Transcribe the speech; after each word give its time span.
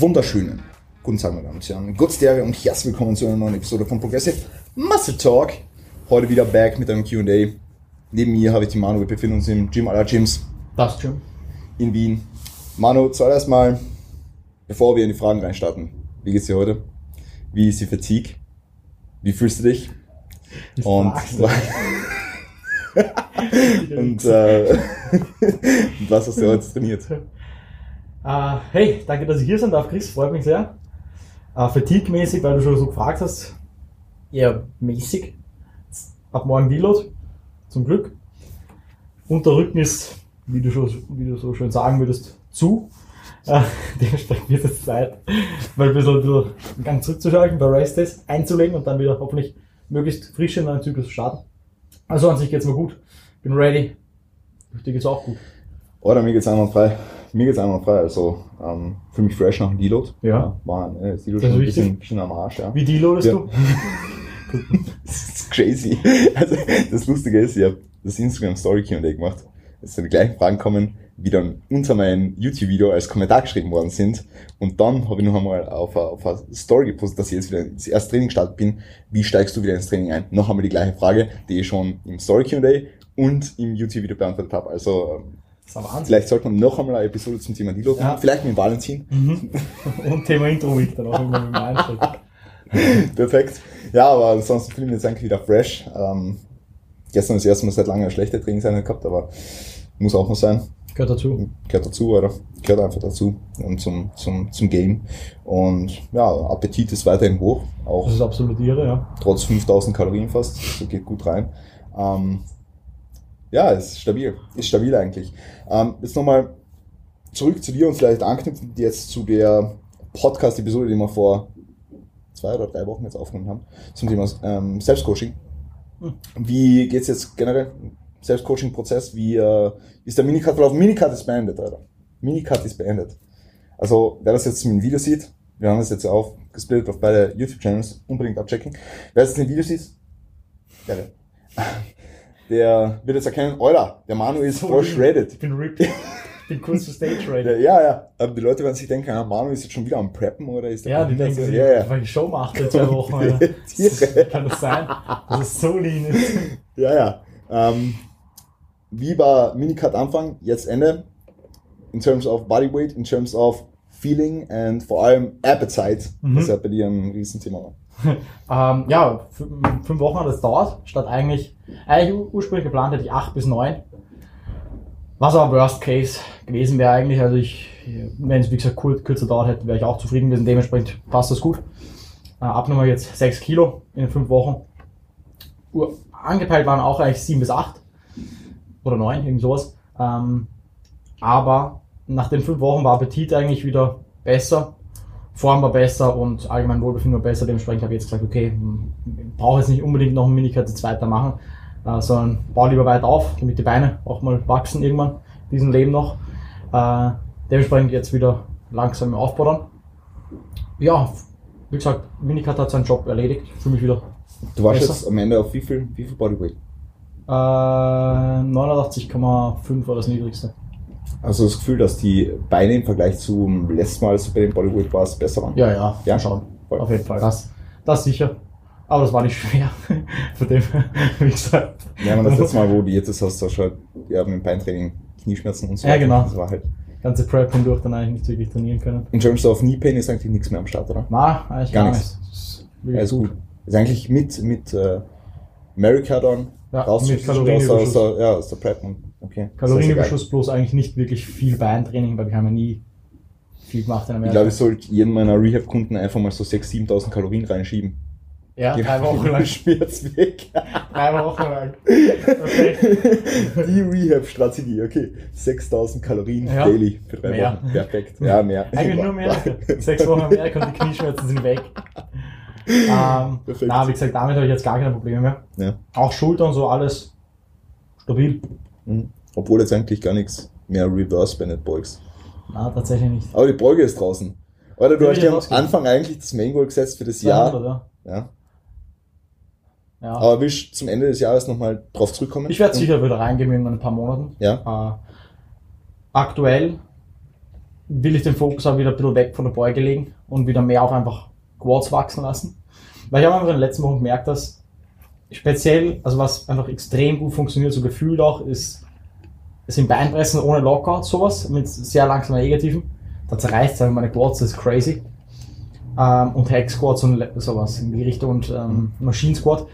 wunderschönen 0.00 0.62
guten 1.02 1.18
Tag, 1.18 1.32
meine 1.32 1.42
Damen 1.44 1.56
und 1.56 1.68
Herren. 1.68 1.96
Gutsterbe 1.96 2.44
und 2.44 2.52
herzlich 2.52 2.92
willkommen 2.92 3.16
zu 3.16 3.26
einer 3.26 3.36
neuen 3.36 3.54
Episode 3.54 3.84
von 3.84 3.98
Progressive 3.98 4.36
Muscle 4.76 5.16
Talk. 5.16 5.54
Heute 6.08 6.28
wieder 6.28 6.44
back 6.44 6.78
mit 6.78 6.88
einem 6.88 7.02
Q&A. 7.02 7.48
Neben 8.12 8.30
mir 8.32 8.52
habe 8.52 8.62
ich 8.64 8.70
die 8.70 8.78
Manu, 8.78 9.00
wir 9.00 9.08
befinden 9.08 9.36
uns 9.36 9.48
im 9.48 9.68
Gym 9.72 9.88
aller 9.88 10.04
Gyms 10.04 10.46
Das 10.76 11.00
Gym. 11.00 11.20
in 11.78 11.92
Wien. 11.92 12.20
Manu, 12.76 13.08
zuallererst 13.08 13.48
mal, 13.48 13.80
bevor 14.68 14.94
wir 14.94 15.02
in 15.02 15.10
die 15.10 15.18
Fragen 15.18 15.40
reinstarten, 15.40 15.90
wie 16.22 16.30
geht's 16.30 16.46
dir 16.46 16.54
heute? 16.56 16.80
Wie 17.52 17.68
ist 17.68 17.80
die 17.80 17.86
Fatigue? 17.86 18.34
Wie 19.22 19.32
fühlst 19.32 19.58
du 19.58 19.64
dich? 19.64 19.90
Die 20.76 20.82
Und, 20.82 21.12
und, 23.96 24.24
äh, 24.24 24.70
und 25.10 26.08
was 26.08 26.28
hast 26.28 26.38
du 26.38 26.46
heute 26.48 26.72
trainiert? 26.72 27.04
Äh, 28.24 28.56
hey, 28.72 29.04
danke, 29.06 29.26
dass 29.26 29.40
ich 29.40 29.46
hier 29.46 29.58
sein 29.58 29.70
darf, 29.70 29.88
Chris. 29.88 30.10
Freut 30.10 30.32
mich 30.32 30.44
sehr. 30.44 30.74
Äh, 31.54 31.68
Fatigue-mäßig, 31.68 32.42
weil 32.42 32.56
du 32.56 32.62
schon 32.62 32.76
so 32.76 32.86
gefragt 32.86 33.20
hast. 33.20 33.54
Eher 34.32 34.64
mäßig. 34.80 35.34
Ab 36.32 36.46
morgen 36.46 36.68
Deload. 36.68 37.10
Zum 37.68 37.84
Glück. 37.84 38.12
Und 39.28 39.44
der 39.44 39.54
Rücken 39.54 39.78
ist, 39.78 40.16
wie 40.46 40.60
du, 40.60 40.70
schon, 40.70 40.88
wie 41.10 41.26
du 41.26 41.36
so 41.36 41.54
schön 41.54 41.70
sagen 41.70 41.98
würdest, 41.98 42.38
zu. 42.50 42.90
Äh, 43.46 43.62
dementsprechend 44.00 44.48
wird 44.48 44.64
es 44.64 44.84
Zeit, 44.84 45.18
mal 45.76 45.88
ein 45.88 45.94
bisschen, 45.94 46.16
ein 46.16 46.22
bisschen 46.22 46.44
den 46.76 46.84
Gang 46.84 47.02
zurückzuschalten, 47.02 47.58
bei 47.58 47.66
Race 47.66 47.94
Days 47.94 48.24
einzulegen 48.26 48.74
und 48.74 48.86
dann 48.86 48.98
wieder 48.98 49.18
hoffentlich 49.18 49.54
möglichst 49.88 50.34
frisch 50.34 50.56
in 50.56 50.68
einen 50.68 50.82
Zyklus 50.82 51.06
zu 51.06 51.12
starten. 51.12 51.44
Also 52.08 52.30
an 52.30 52.36
sich 52.36 52.50
geht's 52.50 52.66
mir 52.66 52.74
gut. 52.74 52.98
Bin 53.42 53.52
ready. 53.52 53.96
Dir 54.84 54.92
geht's 54.92 55.06
auch 55.06 55.24
gut. 55.24 55.36
Oder 56.00 56.22
mir 56.22 56.32
geht's 56.32 56.48
einwandfrei. 56.48 56.96
Mir 57.38 57.46
geht's 57.46 57.58
einwandfrei, 57.58 57.98
also 58.00 58.42
ähm, 58.60 58.96
für 59.12 59.22
mich 59.22 59.36
fresh 59.36 59.60
nach 59.60 59.68
dem 59.70 59.78
Deload. 59.78 60.10
Ja. 60.22 60.60
War 60.64 60.92
äh, 61.00 61.12
das 61.12 61.22
Deload 61.22 61.44
Das 61.44 61.52
schon 61.52 61.60
ein 61.60 61.64
bisschen, 61.66 61.96
bisschen 61.96 62.18
am 62.18 62.32
Arsch, 62.32 62.58
ja. 62.58 62.74
Wie 62.74 62.84
deloadest 62.84 63.28
Ja. 63.28 63.32
du? 63.34 63.48
Das 65.06 65.14
ist 65.28 65.50
crazy. 65.52 65.96
Also, 66.34 66.56
das 66.90 67.06
Lustige 67.06 67.38
ist, 67.38 67.56
ich 67.56 67.62
habe 67.62 67.76
das 68.02 68.18
Instagram 68.18 68.56
Story 68.56 68.82
Q&A 68.82 68.98
gemacht. 69.12 69.44
Es 69.80 69.94
sind 69.94 70.04
die 70.04 70.10
gleichen 70.10 70.36
Fragen 70.36 70.58
kommen, 70.58 70.94
wie 71.16 71.30
dann 71.30 71.62
unter 71.70 71.94
meinem 71.94 72.34
YouTube-Video 72.36 72.90
als 72.90 73.08
Kommentar 73.08 73.42
geschrieben 73.42 73.70
worden 73.70 73.90
sind. 73.90 74.24
Und 74.58 74.80
dann 74.80 75.08
habe 75.08 75.20
ich 75.20 75.26
noch 75.28 75.36
einmal 75.36 75.68
auf 75.68 75.96
eine, 75.96 76.06
auf 76.06 76.26
eine 76.26 76.40
Story 76.54 76.86
gepostet, 76.86 77.20
dass 77.20 77.28
ich 77.28 77.34
jetzt 77.34 77.52
wieder 77.52 77.60
ins 77.60 77.86
erste 77.86 78.10
Training 78.10 78.28
gestartet 78.28 78.56
bin. 78.56 78.78
Wie 79.12 79.22
steigst 79.22 79.56
du 79.56 79.62
wieder 79.62 79.74
ins 79.74 79.86
Training 79.86 80.10
ein? 80.10 80.24
Noch 80.32 80.50
einmal 80.50 80.64
die 80.64 80.70
gleiche 80.70 80.94
Frage, 80.94 81.28
die 81.48 81.60
ich 81.60 81.68
schon 81.68 82.00
im 82.04 82.18
Story 82.18 82.42
Q&A 82.44 82.80
und 83.14 83.56
im 83.58 83.76
YouTube-Video 83.76 84.16
beantwortet 84.16 84.52
habe. 84.52 84.70
Also, 84.70 85.22
vielleicht 86.04 86.28
sollte 86.28 86.48
man 86.48 86.56
noch 86.56 86.78
einmal 86.78 86.96
eine 86.96 87.06
Episode 87.06 87.38
zum 87.38 87.54
Thema 87.54 87.72
Ja. 87.98 88.04
machen. 88.04 88.20
Vielleicht 88.20 88.44
mit 88.44 88.56
Valentin. 88.56 89.06
Mhm. 89.10 89.50
Und 90.12 90.24
Thema 90.24 90.48
Intro 90.48 90.70
mit 90.74 90.98
dann 90.98 91.06
auch 91.08 91.20
immer 91.20 91.40
mit 91.40 91.48
dem 91.48 91.62
Einschritt. 91.62 92.00
Perfekt. 93.16 93.60
Ja, 93.92 94.08
aber 94.08 94.32
ansonsten 94.32 94.72
fühlen 94.72 94.88
wir 94.88 94.94
uns 94.96 95.04
eigentlich 95.04 95.24
wieder 95.24 95.38
fresh. 95.38 95.88
Ähm, 95.94 96.36
gestern 97.12 97.36
das 97.36 97.44
erste 97.46 97.66
Mal 97.66 97.72
seit 97.72 97.86
langem 97.86 98.02
eine 98.02 98.10
schlechte 98.10 98.40
Trainingseinheit 98.40 98.84
gehabt, 98.84 99.06
aber 99.06 99.30
muss 99.98 100.14
auch 100.14 100.28
noch 100.28 100.36
sein. 100.36 100.62
Gehört 100.94 101.10
dazu. 101.10 101.48
Gehört 101.68 101.86
dazu, 101.86 102.10
oder? 102.10 102.30
Gehört 102.62 102.80
einfach 102.84 103.00
dazu 103.00 103.36
und 103.62 103.80
zum, 103.80 104.10
zum, 104.16 104.50
zum 104.52 104.68
Game. 104.68 105.02
Und 105.44 105.92
ja, 106.12 106.28
Appetit 106.28 106.90
ist 106.92 107.06
weiterhin 107.06 107.38
hoch, 107.38 107.62
auch 107.84 108.06
Das 108.06 108.14
ist 108.14 108.20
absolut 108.20 108.58
ihre, 108.60 108.84
ja. 108.84 109.08
trotz 109.20 109.44
5000 109.44 109.96
Kalorien 109.96 110.28
fast. 110.28 110.56
So 110.78 110.86
geht 110.86 111.04
gut 111.04 111.24
rein. 111.24 111.50
Ähm, 111.96 112.40
ja, 113.50 113.70
ist 113.70 114.00
stabil. 114.00 114.36
Ist 114.54 114.68
stabil 114.68 114.94
eigentlich. 114.94 115.32
Ähm, 115.70 115.94
jetzt 116.02 116.16
nochmal 116.16 116.54
zurück 117.32 117.62
zu 117.62 117.72
dir 117.72 117.88
und 117.88 117.94
vielleicht 117.94 118.22
anknüpfen 118.22 118.72
jetzt 118.76 119.10
zu 119.10 119.24
der 119.24 119.76
Podcast-Episode, 120.12 120.88
die 120.88 120.96
wir 120.96 121.08
vor 121.08 121.48
zwei 122.34 122.54
oder 122.54 122.68
drei 122.68 122.86
Wochen 122.86 123.04
jetzt 123.04 123.16
aufgenommen 123.16 123.48
haben, 123.48 123.66
zum 123.94 124.08
Thema 124.08 124.28
ähm, 124.42 124.80
Selbstcoaching. 124.80 125.34
Hm. 126.00 126.14
Wie 126.36 126.88
geht's 126.88 127.08
jetzt 127.08 127.36
generell? 127.36 127.72
Selbstcoaching-Prozess, 128.20 129.14
wie 129.14 129.36
äh, 129.36 129.70
ist 130.04 130.18
der 130.18 130.24
Minicut 130.24 130.54
verlaufen? 130.54 130.78
Minicut 130.78 131.12
ist 131.12 131.24
beendet, 131.24 131.58
Alter. 131.60 131.80
Minicut 132.20 132.64
ist 132.64 132.76
beendet. 132.76 133.16
Also, 133.76 134.20
wer 134.22 134.32
das 134.32 134.44
jetzt 134.44 134.64
im 134.64 134.82
Video 134.82 134.98
sieht, 134.98 135.32
wir 135.58 135.70
haben 135.70 135.78
das 135.78 135.90
jetzt 135.90 136.04
auch 136.04 136.36
gesplittet 136.52 136.88
auf 136.88 137.00
beide 137.00 137.32
YouTube-Channels, 137.36 138.04
unbedingt 138.06 138.38
abchecken. 138.38 138.76
Wer 139.14 139.24
das 139.24 139.38
im 139.38 139.48
Video 139.48 139.62
sieht, 139.62 139.90
der, 140.86 141.10
der 142.50 143.00
wird 143.04 143.16
jetzt 143.16 143.26
erkennen, 143.26 143.56
Alter, 143.60 144.02
der 144.08 144.14
Manu 144.16 144.40
ist 144.40 144.60
voll 144.60 144.84
shredded. 144.84 145.32
Ich 145.32 145.38
bin 145.38 145.52
ripped. 145.52 145.80
Ich 145.80 146.48
bin 146.48 146.62
kurz 146.62 146.86
für 146.86 146.92
Stage 146.92 147.30
ready. 147.30 147.62
ja, 147.62 147.82
ja, 147.82 148.08
aber 148.16 148.32
die 148.34 148.40
Leute 148.40 148.64
werden 148.64 148.74
sich 148.74 148.88
denken, 148.88 149.10
ah, 149.10 149.22
Manu 149.22 149.50
ist 149.50 149.64
jetzt 149.64 149.72
schon 149.74 149.84
wieder 149.84 149.98
am 149.98 150.12
Preppen 150.14 150.48
oder 150.48 150.68
ist 150.70 150.84
der 150.86 150.92
Ja, 150.92 151.04
die 151.04 151.14
denken 151.14 151.34
so, 151.34 151.44
sich, 151.44 151.54
ja, 151.54 151.72
ja. 151.80 151.90
weil 151.90 152.02
ich 152.02 152.10
Show 152.10 152.26
mache 152.26 152.58
in 152.62 152.70
zwei 152.70 152.88
Wochen. 152.88 153.14
Alter. 153.16 153.48
Kann 154.30 154.48
das 154.48 154.60
sein, 154.60 154.88
dass 155.28 155.40
es 155.40 155.60
so 155.60 155.76
lean 155.76 156.06
ist? 156.06 156.32
Ja, 156.76 156.94
ja. 156.94 157.20
Ähm, 157.50 157.94
wie 158.90 159.18
war 159.18 159.54
Minicut 159.54 159.94
Anfang, 159.94 160.36
jetzt 160.40 160.66
Ende? 160.66 161.04
In 161.92 162.00
terms 162.00 162.26
of 162.26 162.46
Bodyweight, 162.48 162.92
in 162.94 163.04
terms 163.04 163.34
of 163.34 163.64
Feeling 163.90 164.48
and 164.50 164.82
vor 164.82 165.04
allem 165.04 165.32
Appetite, 165.42 166.08
Mhm. 166.22 166.36
was 166.36 166.46
ja 166.48 166.56
bei 166.56 166.68
dir 166.68 166.86
ein 166.86 167.10
Riesenthema 167.10 167.58
war. 167.58 167.74
Ähm, 168.50 168.86
ja, 168.88 169.20
fü- 169.38 169.82
fünf 169.82 170.00
Wochen 170.00 170.20
hat 170.20 170.26
es 170.26 170.40
dauert, 170.40 170.78
statt 170.88 171.06
eigentlich, 171.06 171.54
eigentlich 171.86 172.14
ur- 172.14 172.32
ursprünglich 172.32 172.64
geplant 172.64 172.94
hätte 172.94 173.04
ich 173.04 173.12
acht 173.12 173.34
bis 173.34 173.44
neun. 173.44 173.82
Was 175.18 175.34
aber 175.34 175.54
Worst 175.54 175.82
Case 175.82 176.20
gewesen 176.46 176.78
wäre 176.78 176.92
eigentlich, 176.92 177.20
also 177.20 177.36
ich, 177.36 177.68
wenn 178.18 178.40
es 178.40 178.50
wie 178.50 178.56
gesagt 178.56 178.76
kur 178.76 178.96
kürzer 179.02 179.26
dauert 179.26 179.48
hätte, 179.48 179.66
wäre 179.66 179.76
ich 179.76 179.84
auch 179.84 179.98
zufrieden 179.98 180.30
gewesen, 180.30 180.46
dementsprechend 180.46 180.98
passt 181.10 181.30
das 181.30 181.40
gut. 181.42 181.58
Äh, 182.40 182.46
Abnummer 182.46 182.86
jetzt 182.86 183.14
sechs 183.18 183.38
Kilo 183.40 183.82
in 183.94 184.02
den 184.02 184.10
fünf 184.10 184.30
Wochen. 184.30 184.62
Ur 185.74 185.92
angepeilt 186.10 186.64
waren 186.66 186.80
auch 186.80 187.00
eigentlich 187.00 187.22
sieben 187.22 187.40
bis 187.40 187.50
acht 187.50 187.80
oder 188.82 188.96
neun, 188.96 189.26
irgend 189.26 189.42
sowas. 189.42 189.76
Ähm, 189.98 190.46
aber 191.20 191.82
nach 192.06 192.30
den 192.30 192.40
fünf 192.40 192.60
Wochen 192.60 192.82
war 192.82 192.94
Appetit 192.94 193.34
eigentlich 193.34 193.66
wieder 193.66 193.96
besser. 194.24 194.74
Form 195.38 195.62
war 195.62 195.70
besser 195.70 196.16
und 196.16 196.50
allgemein 196.50 196.80
Wohlbefinden 196.80 197.20
war 197.20 197.22
besser. 197.22 197.46
Dementsprechend 197.46 197.84
habe 197.84 197.94
ich 197.94 198.00
jetzt 198.00 198.10
gesagt, 198.10 198.24
okay, 198.24 198.52
brauche 199.36 199.60
jetzt 199.60 199.68
nicht 199.68 199.84
unbedingt 199.84 200.12
noch 200.12 200.24
einen 200.24 200.34
Minicut 200.34 200.68
jetzt 200.68 200.82
weitermachen, 200.82 201.34
äh, 201.84 202.00
sondern 202.00 202.38
baue 202.52 202.70
lieber 202.70 202.84
weiter 202.84 203.06
auf, 203.06 203.36
damit 203.38 203.56
die 203.56 203.62
Beine 203.62 204.00
auch 204.04 204.20
mal 204.20 204.42
wachsen 204.48 204.82
irgendwann, 204.82 205.10
in 205.10 205.50
diesem 205.52 205.70
Leben 205.70 205.92
noch. 205.92 206.16
Äh, 206.72 207.10
dementsprechend 207.52 207.92
jetzt 207.92 208.12
wieder 208.12 208.46
langsam 208.72 209.10
im 209.10 209.14
Aufbau 209.14 209.44
dann. 209.44 209.60
Ja, 210.80 211.08
wie 211.70 211.76
gesagt, 211.76 212.00
Minicut 212.20 212.58
hat 212.58 212.72
seinen 212.72 212.84
Job 212.84 213.06
erledigt, 213.06 213.46
fühle 213.60 213.74
mich 213.74 213.84
wieder. 213.84 214.02
Du 214.56 214.64
warst 214.64 214.80
Besser. 214.80 214.92
jetzt 214.92 215.06
am 215.06 215.18
Ende 215.18 215.38
auf 215.38 215.54
wie 215.54 215.60
viel, 215.60 215.86
wie 215.94 216.02
viel 216.02 216.16
Bodyweight? 216.16 216.56
Äh, 217.28 217.30
89,5 217.30 219.86
war 219.86 219.94
das 219.94 220.08
niedrigste. 220.08 220.52
Also 221.22 221.44
das 221.44 221.58
Gefühl, 221.58 221.78
dass 221.78 221.96
die 221.98 222.30
Beine 222.48 222.74
im 222.74 222.84
Vergleich 222.84 223.18
zum 223.18 223.70
letzten 223.70 224.04
Mal, 224.04 224.12
als 224.12 224.24
du 224.26 224.32
bei 224.34 224.40
den 224.40 224.52
Bodyweight 224.54 224.92
warst, 224.92 225.18
besser 225.18 225.42
waren? 225.42 225.56
Ja, 225.56 225.70
ja, 225.72 226.00
Ja, 226.04 226.18
schauen. 226.18 226.42
voll. 226.68 226.80
Auf 226.80 226.90
jeden 226.90 227.04
Fall. 227.04 227.20
Das, 227.20 227.50
das 227.84 228.04
sicher. 228.04 228.36
Aber 228.86 229.02
das 229.02 229.12
war 229.12 229.22
nicht 229.22 229.36
schwer. 229.36 229.70
Von 230.34 230.48
dem, 230.48 230.62
wie 231.18 231.30
gesagt. 231.30 231.82
Ja, 232.04 232.16
man 232.16 232.24
das 232.24 232.38
letzte 232.38 232.56
Mal, 232.56 232.70
wo 232.70 232.82
du 232.82 232.90
jetzt 232.90 233.08
hast, 233.08 233.22
hast 233.22 233.40
du 233.58 233.62
halt 233.62 233.74
ja, 234.08 234.22
mit 234.24 234.34
dem 234.34 234.42
Beintraining 234.42 234.92
Knieschmerzen 235.22 235.68
und 235.68 235.76
so 235.76 235.88
Ja, 235.88 235.96
genau. 235.96 236.22
Das 236.22 236.36
war 236.36 236.48
halt. 236.50 236.62
Ganze 237.02 237.26
Prep 237.26 237.52
hindurch 237.52 237.80
dann 237.82 237.94
eigentlich 237.94 238.14
nicht 238.20 238.28
wirklich 238.28 238.50
trainieren 238.50 238.80
können. 238.80 239.06
In 239.12 239.20
terms 239.20 239.44
of 239.46 239.60
Knee 239.60 239.76
Pain 239.76 239.96
ist 239.96 240.10
eigentlich 240.10 240.32
nichts 240.32 240.50
mehr 240.50 240.58
am 240.60 240.66
Start, 240.66 240.90
oder? 240.90 241.06
Na, 241.10 241.44
eigentlich 241.48 241.72
Gar 241.72 241.84
gar, 241.84 241.92
nichts. 241.92 242.18
ist 242.32 242.66
Alles 242.96 243.10
gut. 243.10 243.30
Ist 243.66 243.74
eigentlich 243.76 244.08
mit, 244.08 244.42
mit 244.42 244.74
äh, 244.74 245.00
America 245.76 246.18
dann 246.18 246.48
Ja, 246.72 246.82
raus 246.82 247.08
mit 247.08 247.20
aus, 247.20 247.26
Kalorienüberschuss. 247.26 247.96
aus, 247.96 248.16
der- 248.16 248.20
ja, 248.24 248.32
aus 248.34 248.48
der 248.48 248.56
Prep. 248.56 248.82
Und, 248.82 248.96
okay. 249.20 249.50
Kalorienüberschuss 249.56 250.28
bloß 250.30 250.48
eigentlich 250.48 250.72
nicht 250.72 250.96
wirklich 250.96 251.26
viel 251.26 251.56
Beintraining, 251.56 252.16
weil 252.18 252.28
wir 252.28 252.36
haben 252.36 252.46
ja 252.46 252.50
nie 252.52 252.82
viel 253.66 253.82
gemacht 253.82 254.08
in 254.08 254.14
Ich 254.14 254.16
Amerika. 254.16 254.32
glaube, 254.32 254.48
ich 254.48 254.54
sollte 254.54 254.88
jedem 254.92 255.12
meiner 255.12 255.40
Rehab-Kunden 255.40 255.96
einfach 255.96 256.20
mal 256.20 256.30
so 256.32 256.42
6.000, 256.44 256.88
7.000 256.88 257.10
Kalorien 257.10 257.44
reinschieben. 257.44 257.96
ja, 258.56 258.74
Die 258.74 258.82
drei 258.82 259.00
Wochen 259.02 259.26
lang. 259.30 259.44
Schmerz 259.44 260.04
weg. 260.16 260.46
Drei 260.92 261.24
Wochen 261.24 261.42
lang. 261.42 261.74
Okay. 262.44 262.76
Die 263.68 263.80
Rehab-Strategie, 263.82 264.82
okay. 264.82 265.12
6.000 265.36 266.00
Kalorien 266.00 266.46
Ja. 266.46 266.64
daily 266.64 266.98
für 267.08 267.16
drei 267.18 267.30
Mehr. 267.30 267.58
Wochen. 267.62 267.72
Perfekt. 267.72 268.20
Ja, 268.20 268.42
mehr. 268.42 268.66
Eigentlich 268.72 268.96
nur 268.96 269.04
Amerika. 269.06 269.54
Sechs 269.78 270.06
Wochen 270.06 270.22
Amerika 270.22 270.64
und 270.66 270.74
die 270.74 270.78
Knieschmerzen 270.78 271.28
sind 271.28 271.42
weg. 271.42 271.60
Ähm, 272.66 273.38
Perfekt. 273.46 273.68
na, 273.68 273.86
wie 273.88 273.92
gesagt, 273.92 274.14
damit 274.14 274.36
habe 274.36 274.44
ich 274.46 274.52
jetzt 274.52 274.64
gar 274.64 274.78
keine 274.78 274.92
Probleme 274.92 275.20
mehr. 275.22 275.42
Ja. 275.56 275.74
Auch 275.94 276.12
Schulter 276.12 276.46
und 276.46 276.52
so, 276.54 276.68
alles 276.68 277.14
stabil. 278.02 278.40
Mhm. 278.88 279.10
Obwohl 279.36 279.60
jetzt 279.60 279.72
eigentlich 279.72 280.00
gar 280.00 280.14
nichts 280.14 280.50
mehr 280.66 280.86
Reverse 280.86 281.36
Bennett 281.36 281.62
beugst. 281.64 282.00
Na, 282.52 282.70
tatsächlich 282.70 283.10
nicht. 283.10 283.28
Aber 283.34 283.46
die 283.46 283.52
Beuge 283.52 283.82
ist 283.82 284.00
draußen. 284.00 284.34
Oder 284.76 284.96
du 284.96 285.08
hast 285.08 285.18
ich 285.18 285.28
am. 285.28 285.40
Anfang 285.50 285.86
eigentlich 285.86 286.18
das 286.18 286.32
Main 286.32 286.52
Goal 286.52 286.64
gesetzt 286.64 286.98
für 286.98 287.04
das 287.04 287.20
Jahr. 287.22 287.50
200, 287.50 287.82
ja. 288.04 288.12
Ja. 288.12 288.28
Ja. 290.00 290.16
Aber 290.16 290.40
willst 290.40 290.72
du 290.72 290.76
zum 290.76 290.88
Ende 290.88 291.08
des 291.08 291.20
Jahres 291.20 291.48
nochmal 291.48 291.84
drauf 291.92 292.12
zurückkommen? 292.12 292.50
Ich 292.50 292.60
werde 292.60 292.76
sicher 292.76 293.02
wieder 293.02 293.18
reingehen 293.18 293.52
in 293.52 293.66
ein 293.66 293.80
paar 293.80 293.90
Monaten. 293.90 294.36
Ja. 294.38 295.00
Äh, 295.02 295.12
aktuell 296.12 296.78
will 297.88 298.14
ich 298.14 298.22
den 298.22 298.36
Fokus 298.36 298.66
auch 298.66 298.78
wieder 298.78 298.90
ein 298.90 298.96
bisschen 298.96 299.14
weg 299.14 299.34
von 299.34 299.46
der 299.46 299.52
Beuge 299.52 299.80
legen 299.80 300.14
und 300.28 300.46
wieder 300.46 300.62
mehr 300.62 300.82
auf 300.82 300.92
einfach 300.92 301.28
Quads 301.58 301.90
wachsen 301.90 302.22
lassen. 302.22 302.62
Weil 303.10 303.22
ich 303.22 303.26
habe 303.26 303.34
einfach 303.34 303.48
in 303.48 303.54
den 303.54 303.60
letzten 303.60 303.82
Wochen 303.82 303.96
gemerkt, 303.96 304.28
dass 304.28 304.57
speziell, 305.30 306.00
also 306.02 306.18
was 306.18 306.48
einfach 306.48 306.68
extrem 306.68 307.18
gut 307.18 307.34
funktioniert, 307.34 307.72
so 307.72 307.80
gefühlt 307.80 308.20
auch, 308.20 308.46
ist, 308.46 308.84
im 309.76 309.86
Beinpressen 309.86 310.40
ohne 310.40 310.60
Lockout 310.60 311.04
sowas, 311.04 311.48
mit 311.50 311.68
sehr 311.68 312.06
langsamer 312.06 312.38
Negativen. 312.38 312.84
Da 313.28 313.36
zerreißt 313.36 313.74
es 313.74 313.82
einfach 313.82 313.94
meine 313.94 314.10
Quads, 314.10 314.38
das 314.38 314.52
ist 314.52 314.56
crazy. 314.56 315.02
Ähm, 315.98 316.34
und 316.34 316.50
Hack 316.50 316.70
Squats 316.70 317.04
und 317.04 317.22
sowas 317.36 317.80
in 317.80 317.92
die 317.92 318.02
Richtung 318.02 318.30
und 318.30 318.50
ähm, 318.50 318.92
Machine 319.00 319.34
Squat. 319.34 319.66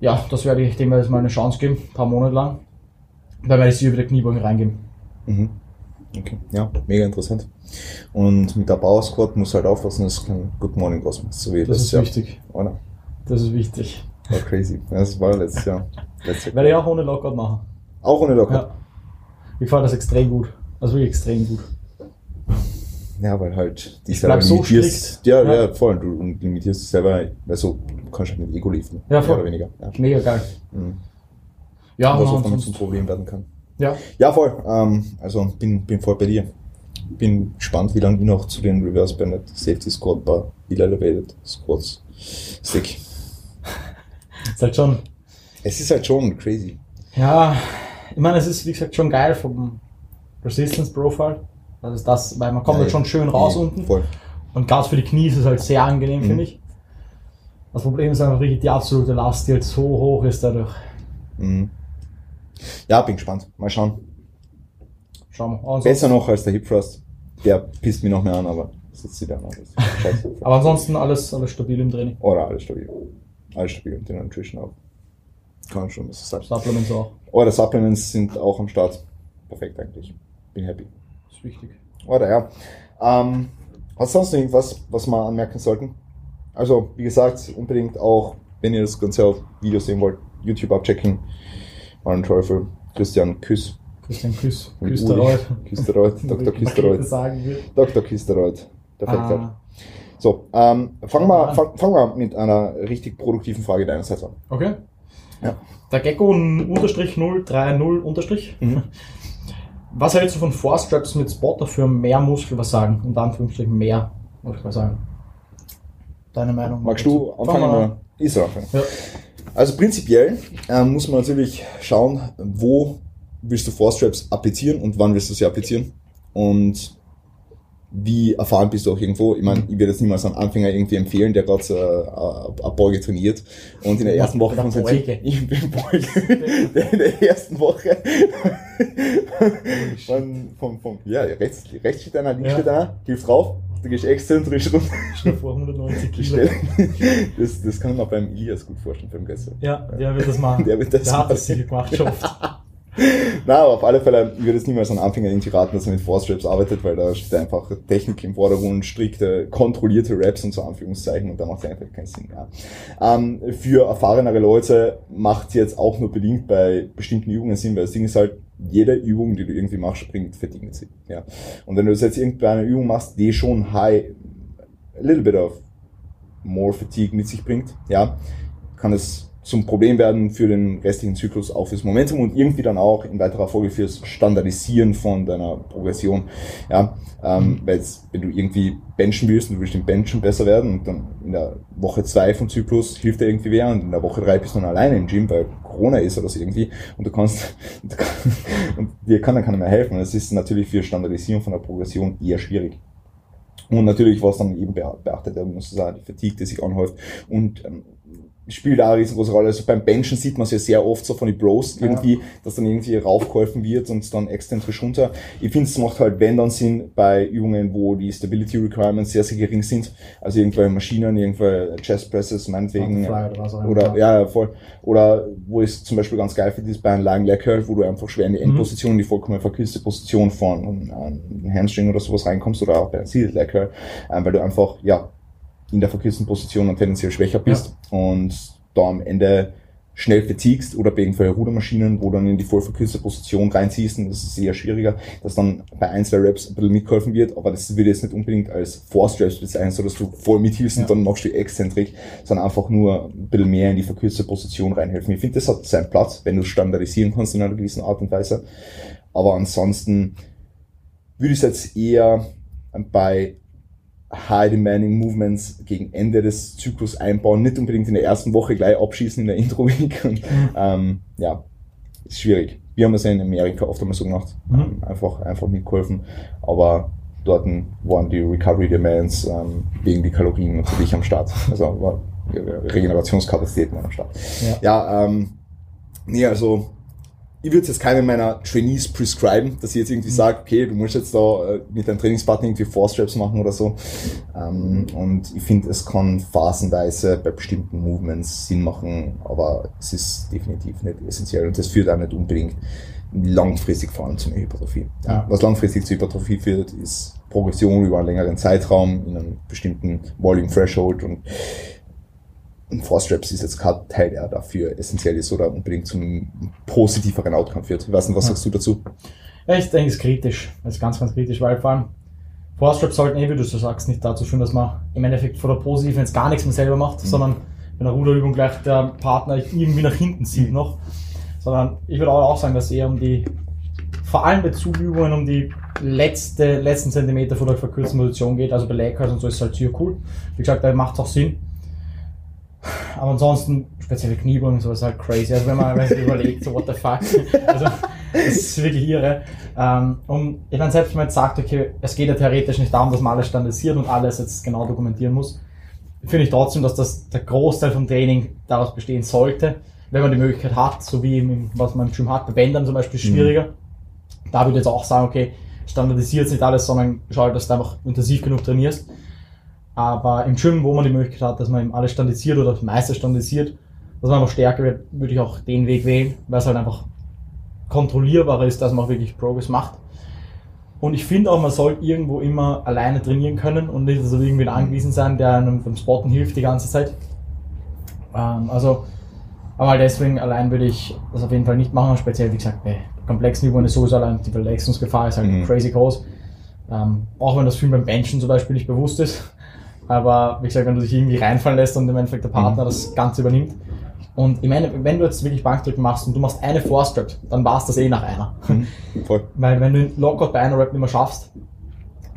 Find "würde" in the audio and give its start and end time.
154.38-154.58, 247.76-247.90, 261.18-261.32, 287.52-287.66, 331.98-332.12, 364.40-364.50, 374.90-375.12, 390.50-390.64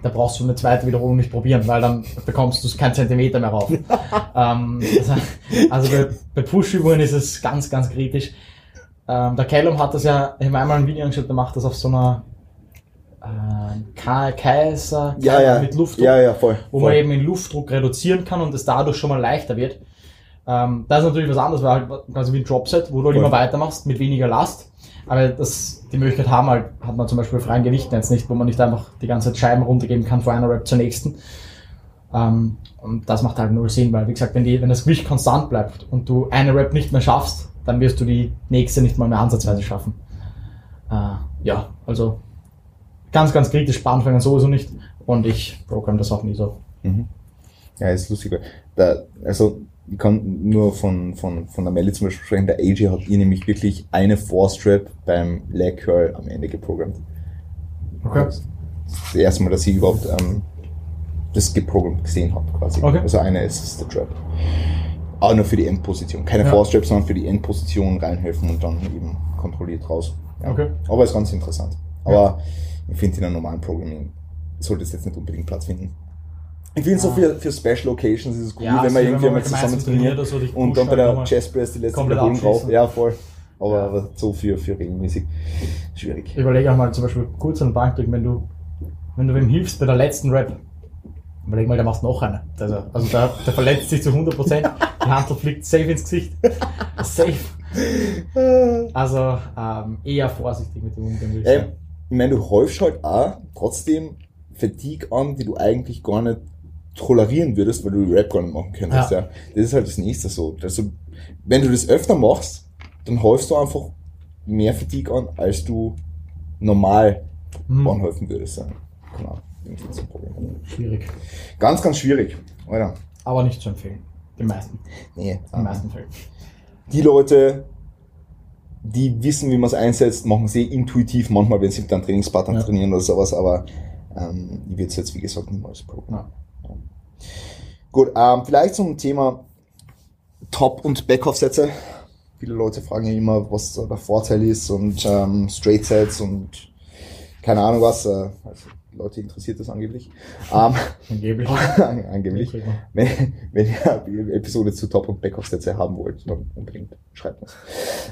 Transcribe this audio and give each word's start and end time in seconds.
dann 0.02 0.12
brauchst 0.12 0.40
du 0.40 0.44
eine 0.44 0.56
zweite 0.56 0.88
Wiederholung 0.88 1.18
nicht 1.18 1.32
probieren, 1.32 1.68
weil 1.68 1.80
dann 1.80 2.04
bekommst 2.26 2.64
du 2.64 2.78
keinen 2.78 2.96
Zentimeter 2.96 3.40
mehr 3.40 3.50
rauf. 3.50 3.72
ähm, 4.36 4.82
also 4.98 5.14
also 5.70 5.92
bei, 5.92 6.08
bei 6.34 6.42
Push-Übungen 6.42 7.00
ist 7.02 7.12
es 7.12 7.40
ganz, 7.40 7.70
ganz 7.70 7.90
kritisch. 7.90 8.32
Ähm, 9.08 9.36
der 9.36 9.46
Callum 9.46 9.78
hat 9.78 9.94
das 9.94 10.04
ja, 10.04 10.36
ich 10.40 10.48
habe 10.48 10.58
einmal 10.58 10.80
ein 10.80 10.88
Video 10.88 11.04
angeschaut, 11.04 11.28
der 11.28 11.36
macht 11.36 11.56
das 11.56 11.66
auf 11.66 11.76
so 11.76 11.88
einer 11.88 12.24
äh, 13.22 14.00
Ka- 14.00 14.32
Kaiser 14.32 15.16
Ja, 15.20 15.42
ja. 15.42 15.60
mit 15.60 15.76
Luftdruck 15.76 16.06
Ja, 16.06 16.18
ja, 16.20 16.34
voll. 16.34 16.58
wo 16.72 16.80
voll. 16.80 16.90
man 16.92 16.98
eben 17.00 17.10
den 17.12 17.24
Luftdruck 17.24 17.70
reduzieren 17.72 18.26
kann 18.26 18.42
und 18.42 18.54
es 18.54 18.66
dadurch 18.66 18.98
schon 18.98 19.10
mal 19.10 19.20
leichter 19.20 19.56
wird. 19.58 19.80
Ähm, 20.48 20.86
das 20.88 21.00
ist 21.00 21.06
natürlich 21.06 21.30
was 21.30 21.38
anderes, 21.38 21.64
weil 21.64 21.88
halt 21.88 21.90
quasi 22.12 22.34
wie 22.34 22.40
ein 22.40 22.44
Dropset, 22.44 22.92
wo 22.92 23.02
du 23.02 23.10
halt 23.10 23.18
immer 23.18 23.32
weitermachst 23.32 23.86
mit 23.86 24.00
weniger 24.00 24.28
Last. 24.28 24.72
Aber 25.08 25.28
das, 25.30 25.88
die 25.92 25.98
Möglichkeit 25.98 26.30
haben 26.30 26.48
halt, 26.50 26.66
hat 26.82 26.96
man 26.96 27.08
zum 27.08 27.18
Beispiel 27.18 27.40
bei 27.40 27.46
freien 27.46 27.64
Gewichten 27.64 27.94
jetzt 27.94 28.12
nicht, 28.12 28.30
wo 28.30 28.34
man 28.34 28.48
nicht 28.48 28.60
einfach 28.62 28.86
die 29.02 29.08
ganze 29.08 29.30
Zeit 29.30 29.38
Scheiben 29.38 29.64
runtergeben 29.64 30.06
kann 30.06 30.22
von 30.22 30.34
einer 30.36 30.50
Rep 30.50 30.68
zur 30.68 30.78
nächsten. 30.78 31.16
Ähm, 32.14 32.58
und 32.82 33.10
das 33.10 33.22
macht 33.22 33.38
halt 33.38 33.52
null 33.52 33.70
Sinn, 33.70 33.94
weil 33.94 34.08
wie 34.08 34.14
gesagt, 34.14 34.34
wenn, 34.36 34.44
die, 34.44 34.62
wenn 34.62 34.70
das 34.70 34.84
Gewicht 34.84 35.08
konstant 35.08 35.50
bleibt 35.50 35.86
und 35.92 36.10
du 36.10 36.28
eine 36.32 36.54
Rep 36.56 36.74
nicht 36.74 36.92
mehr 36.92 37.02
schaffst, 37.02 37.50
dann 37.66 37.80
wirst 37.80 38.00
du 38.02 38.06
die 38.06 38.34
nächste 38.50 38.82
nicht 38.82 38.98
mal 38.98 39.08
mehr 39.08 39.20
ansatzweise 39.20 39.62
schaffen. 39.62 39.94
Äh, 40.90 40.96
ja, 41.44 41.70
also 41.86 42.20
ganz, 43.12 43.34
ganz 43.34 43.50
kritisch 43.50 43.84
bei 43.84 43.92
Anfängern 43.92 44.22
sowieso 44.22 44.48
nicht. 44.48 44.70
Und 45.06 45.26
ich 45.26 45.64
programme 45.68 45.98
das 45.98 46.12
auch 46.12 46.24
nie 46.24 46.36
so. 46.36 46.58
Mhm. 46.84 47.08
Ja, 47.80 47.90
ist 47.90 48.10
lustig. 48.10 48.40
Der, 48.78 49.06
also, 49.26 49.62
ich 49.88 49.98
kann 49.98 50.44
nur 50.44 50.74
von, 50.74 51.16
von, 51.16 51.48
von 51.48 51.64
der 51.64 51.74
Melly 51.74 51.92
zum 51.92 52.08
Beispiel 52.08 52.26
sprechen. 52.26 52.48
Der 52.48 52.60
AJ 52.60 52.90
hat 52.90 53.08
ihr 53.08 53.18
nämlich 53.18 53.48
wirklich 53.48 53.86
eine 53.92 54.16
Four-Strap 54.16 54.84
beim 55.06 55.42
Leg 55.52 55.78
Curl 55.78 56.16
am 56.16 56.28
Ende 56.28 56.48
geprogrammt. 56.48 56.96
Das, 58.14 58.44
das 58.88 59.16
erste 59.16 59.44
Mal, 59.44 59.50
dass 59.50 59.66
ich 59.68 59.76
überhaupt 59.76 60.06
ähm, 60.06 60.42
das 61.34 61.54
geprogrammt 61.54 62.04
gesehen 62.04 62.34
habe, 62.34 62.46
quasi. 62.58 62.82
Okay. 62.82 63.00
Also 63.00 63.18
eine 63.20 63.42
Assisted 63.42 63.90
Trap. 63.90 64.08
Aber 65.20 65.36
nur 65.36 65.46
für 65.46 65.56
die 65.56 65.68
Endposition. 65.68 66.26
Keine 66.26 66.44
Ja. 66.44 66.50
Four-Strap, 66.50 66.86
sondern 66.86 67.08
für 67.08 67.14
die 67.14 67.28
Endposition 67.28 68.00
reinhelfen 68.00 68.50
und 68.50 68.64
dann 68.64 68.82
eben 68.84 69.18
kontrolliert 69.38 69.88
raus. 69.90 70.14
Ja. 70.42 70.52
Okay. 70.52 70.68
Aber 70.88 71.04
ist 71.04 71.14
ganz 71.14 71.32
interessant. 71.34 71.76
Aber 72.04 72.40
ich 72.92 72.98
finde, 72.98 73.18
in 73.18 73.24
einem 73.26 73.34
normalen 73.36 73.62
Programming 73.62 74.12
sollte 74.60 74.84
es 74.84 74.92
jetzt 74.92 75.06
nicht 75.06 75.18
unbedingt 75.18 75.48
Platz 75.48 75.66
finden. 75.66 75.92
Ich 76.76 76.84
finde, 76.84 77.00
so 77.00 77.10
Ja. 77.10 77.14
für, 77.16 77.36
für 77.36 77.52
Special 77.52 77.90
Occasions 77.94 78.38
ist 78.38 78.46
es 78.48 78.56
cool, 78.58 78.64
Ja, 78.64 78.84
wenn 78.84 78.94
man 78.94 79.04
irgendwie 79.04 79.26
man 79.26 79.34
mal 79.36 79.42
gemeinsam 79.42 79.80
zusammen 79.80 79.98
trainiert 79.98 80.26
so, 80.28 80.38
und 80.56 80.78
dann 80.78 80.86
bei 80.86 80.90
halt 80.92 81.00
der 81.00 81.08
nochmal 81.08 81.26
Chest 81.26 81.52
Press 81.54 81.74
die 81.74 81.80
letzte 81.80 81.96
komplett 81.96 82.18
Wiederholung 82.20 82.40
drauf. 82.40 82.70
Ja, 82.70 82.88
voll. 82.88 83.16
Aber, 83.60 83.76
Ja. 83.78 83.86
aber 83.88 84.10
so 84.16 84.34
für, 84.34 84.58
für 84.58 84.78
regelmäßig 84.80 85.24
schwierig. 85.96 86.26
Ich 86.32 86.38
überlege 86.38 86.72
auch 86.72 86.78
mal 86.78 86.94
zum 86.94 87.04
Beispiel 87.04 87.28
kurz 87.38 87.62
an 87.62 87.70
den 87.70 87.74
Bankdrücken, 87.74 88.12
wenn 88.14 88.24
du, 88.24 88.48
wenn 89.18 89.28
du 89.28 89.34
wem 89.36 89.50
hilfst 89.50 89.80
bei 89.80 89.86
der 89.86 89.96
letzten 89.96 90.30
Rap, 90.32 90.56
überleg 91.46 91.68
mal, 91.68 91.76
der 91.76 91.84
macht 91.86 92.04
noch 92.04 92.22
eine. 92.22 92.44
Also, 92.60 92.84
also 92.94 93.08
der, 93.08 93.32
der 93.46 93.54
verletzt 93.54 93.90
sich 93.90 94.02
zu 94.02 94.10
100%, 94.12 94.70
die 95.06 95.10
Handel 95.10 95.36
fliegt 95.36 95.66
safe 95.66 95.84
ins 95.92 96.04
Gesicht. 96.04 96.34
safe. 97.04 97.34
Also 98.94 99.38
ähm, 99.58 99.98
eher 100.04 100.30
vorsichtig 100.30 100.82
mit 100.84 100.96
dem 100.96 101.06
Umgang, 101.06 101.32
Ähm. 101.46 101.66
Ich 102.12 102.18
meine, 102.18 102.36
du 102.36 102.50
häufst 102.50 102.82
halt 102.82 103.02
auch 103.06 103.38
trotzdem 103.56 104.18
Fatigue 104.54 105.08
an, 105.12 105.38
die 105.38 105.46
du 105.46 105.56
eigentlich 105.56 106.04
gar 106.04 106.22
nicht 106.22 106.40
tolerieren 106.94 107.56
würdest, 107.56 107.86
weil 107.86 107.94
du 107.94 108.14
Rap 108.14 108.30
gar 108.30 108.42
nicht 108.42 108.54
machen 108.54 108.74
könntest. 108.74 109.12
Ja. 109.12 109.20
Ja. 109.22 109.30
Das 109.56 109.66
ist 109.66 109.74
halt 109.74 109.88
das 109.88 109.98
nächste 109.98 110.28
so. 110.28 110.58
Also, 110.62 110.92
wenn 111.46 111.62
du 111.62 111.70
das 111.72 111.88
öfter 111.88 112.16
machst, 112.16 112.68
dann 113.06 113.24
häufst 113.24 113.50
du 113.50 113.56
einfach 113.56 113.92
mehr 114.46 114.74
Fatigue 114.74 115.14
an, 115.14 115.30
als 115.38 115.64
du 115.64 115.96
normal 116.60 117.24
Hm, 117.68 117.88
anhäufen 117.88 118.30
würdest. 118.30 118.58
Ja. 118.58 118.68
Genau. 119.18 119.40
Das 119.64 119.82
ist 119.98 120.00
ein 120.02 120.08
Problem. 120.08 120.34
schwierig. 120.64 121.08
Ganz, 121.60 121.82
ganz 121.82 121.98
schwierig. 121.98 122.36
Alter. 122.68 122.94
Aber 123.24 123.44
nicht 123.44 123.62
zu 123.62 123.70
empfehlen. 123.70 124.00
Den 124.38 124.48
meisten. 124.48 124.80
Nee. 125.16 125.40
Den 125.54 125.64
meisten 125.64 125.90
Fällen. 125.90 126.08
Die 126.92 127.02
Leute, 127.02 127.64
die 128.84 129.22
wissen, 129.24 129.52
wie 129.52 129.58
man 129.58 129.68
es 129.68 129.74
einsetzt, 129.74 130.26
machen 130.26 130.48
sie 130.48 130.64
intuitiv 130.64 131.30
manchmal, 131.30 131.62
wenn 131.62 131.72
sie 131.72 131.82
mit 131.82 131.94
einem 131.94 132.04
Trainingspartner 132.04 132.56
Ja. 132.56 132.64
trainieren 132.64 132.92
oder 132.94 133.02
sowas, 133.02 133.34
aber 133.34 133.66
ähm, 134.16 134.62
ich 134.70 134.78
würde 134.78 134.86
es 134.88 134.96
jetzt, 134.96 135.14
wie 135.16 135.22
gesagt, 135.22 135.52
niemals 135.52 135.84
probieren. 135.84 136.26
Ja. 136.64 136.76
Gut, 137.92 138.12
ähm, 138.16 138.42
vielleicht 138.46 138.76
zum 138.76 138.98
Thema 138.98 139.44
Top- 140.50 140.84
und 140.86 141.08
Backoff-Sätze. 141.08 141.70
Viele 142.40 142.54
Leute 142.54 142.82
fragen 142.82 143.06
ja 143.06 143.14
immer, 143.14 143.52
was 143.52 143.74
der 143.74 143.98
Vorteil 143.98 144.42
ist 144.44 144.70
und 144.70 145.06
ähm, 145.06 145.48
Straight 145.50 145.86
Sets 145.86 146.22
und 146.22 146.50
keine 147.42 147.62
Ahnung 147.62 147.82
was. 147.82 148.06
Äh, 148.06 148.30
also 148.44 148.70
Leute 148.94 149.22
interessiert 149.22 149.60
das 149.60 149.70
angeblich. 149.70 150.10
Ähm, 150.54 150.74
Angeblich. 151.10 151.50
angeblich. 151.78 152.54
Wenn, 152.94 153.34
wenn 153.52 153.68
ihr 153.68 154.34
Episode 154.34 154.74
zu 154.74 154.88
Top- 154.88 155.08
und 155.08 155.22
Backoff-Sätze 155.22 155.78
haben 155.78 155.98
wollt, 155.98 156.30
dann 156.30 156.52
unbedingt 156.56 156.96
schreibt 157.14 157.42
uns. 157.42 157.56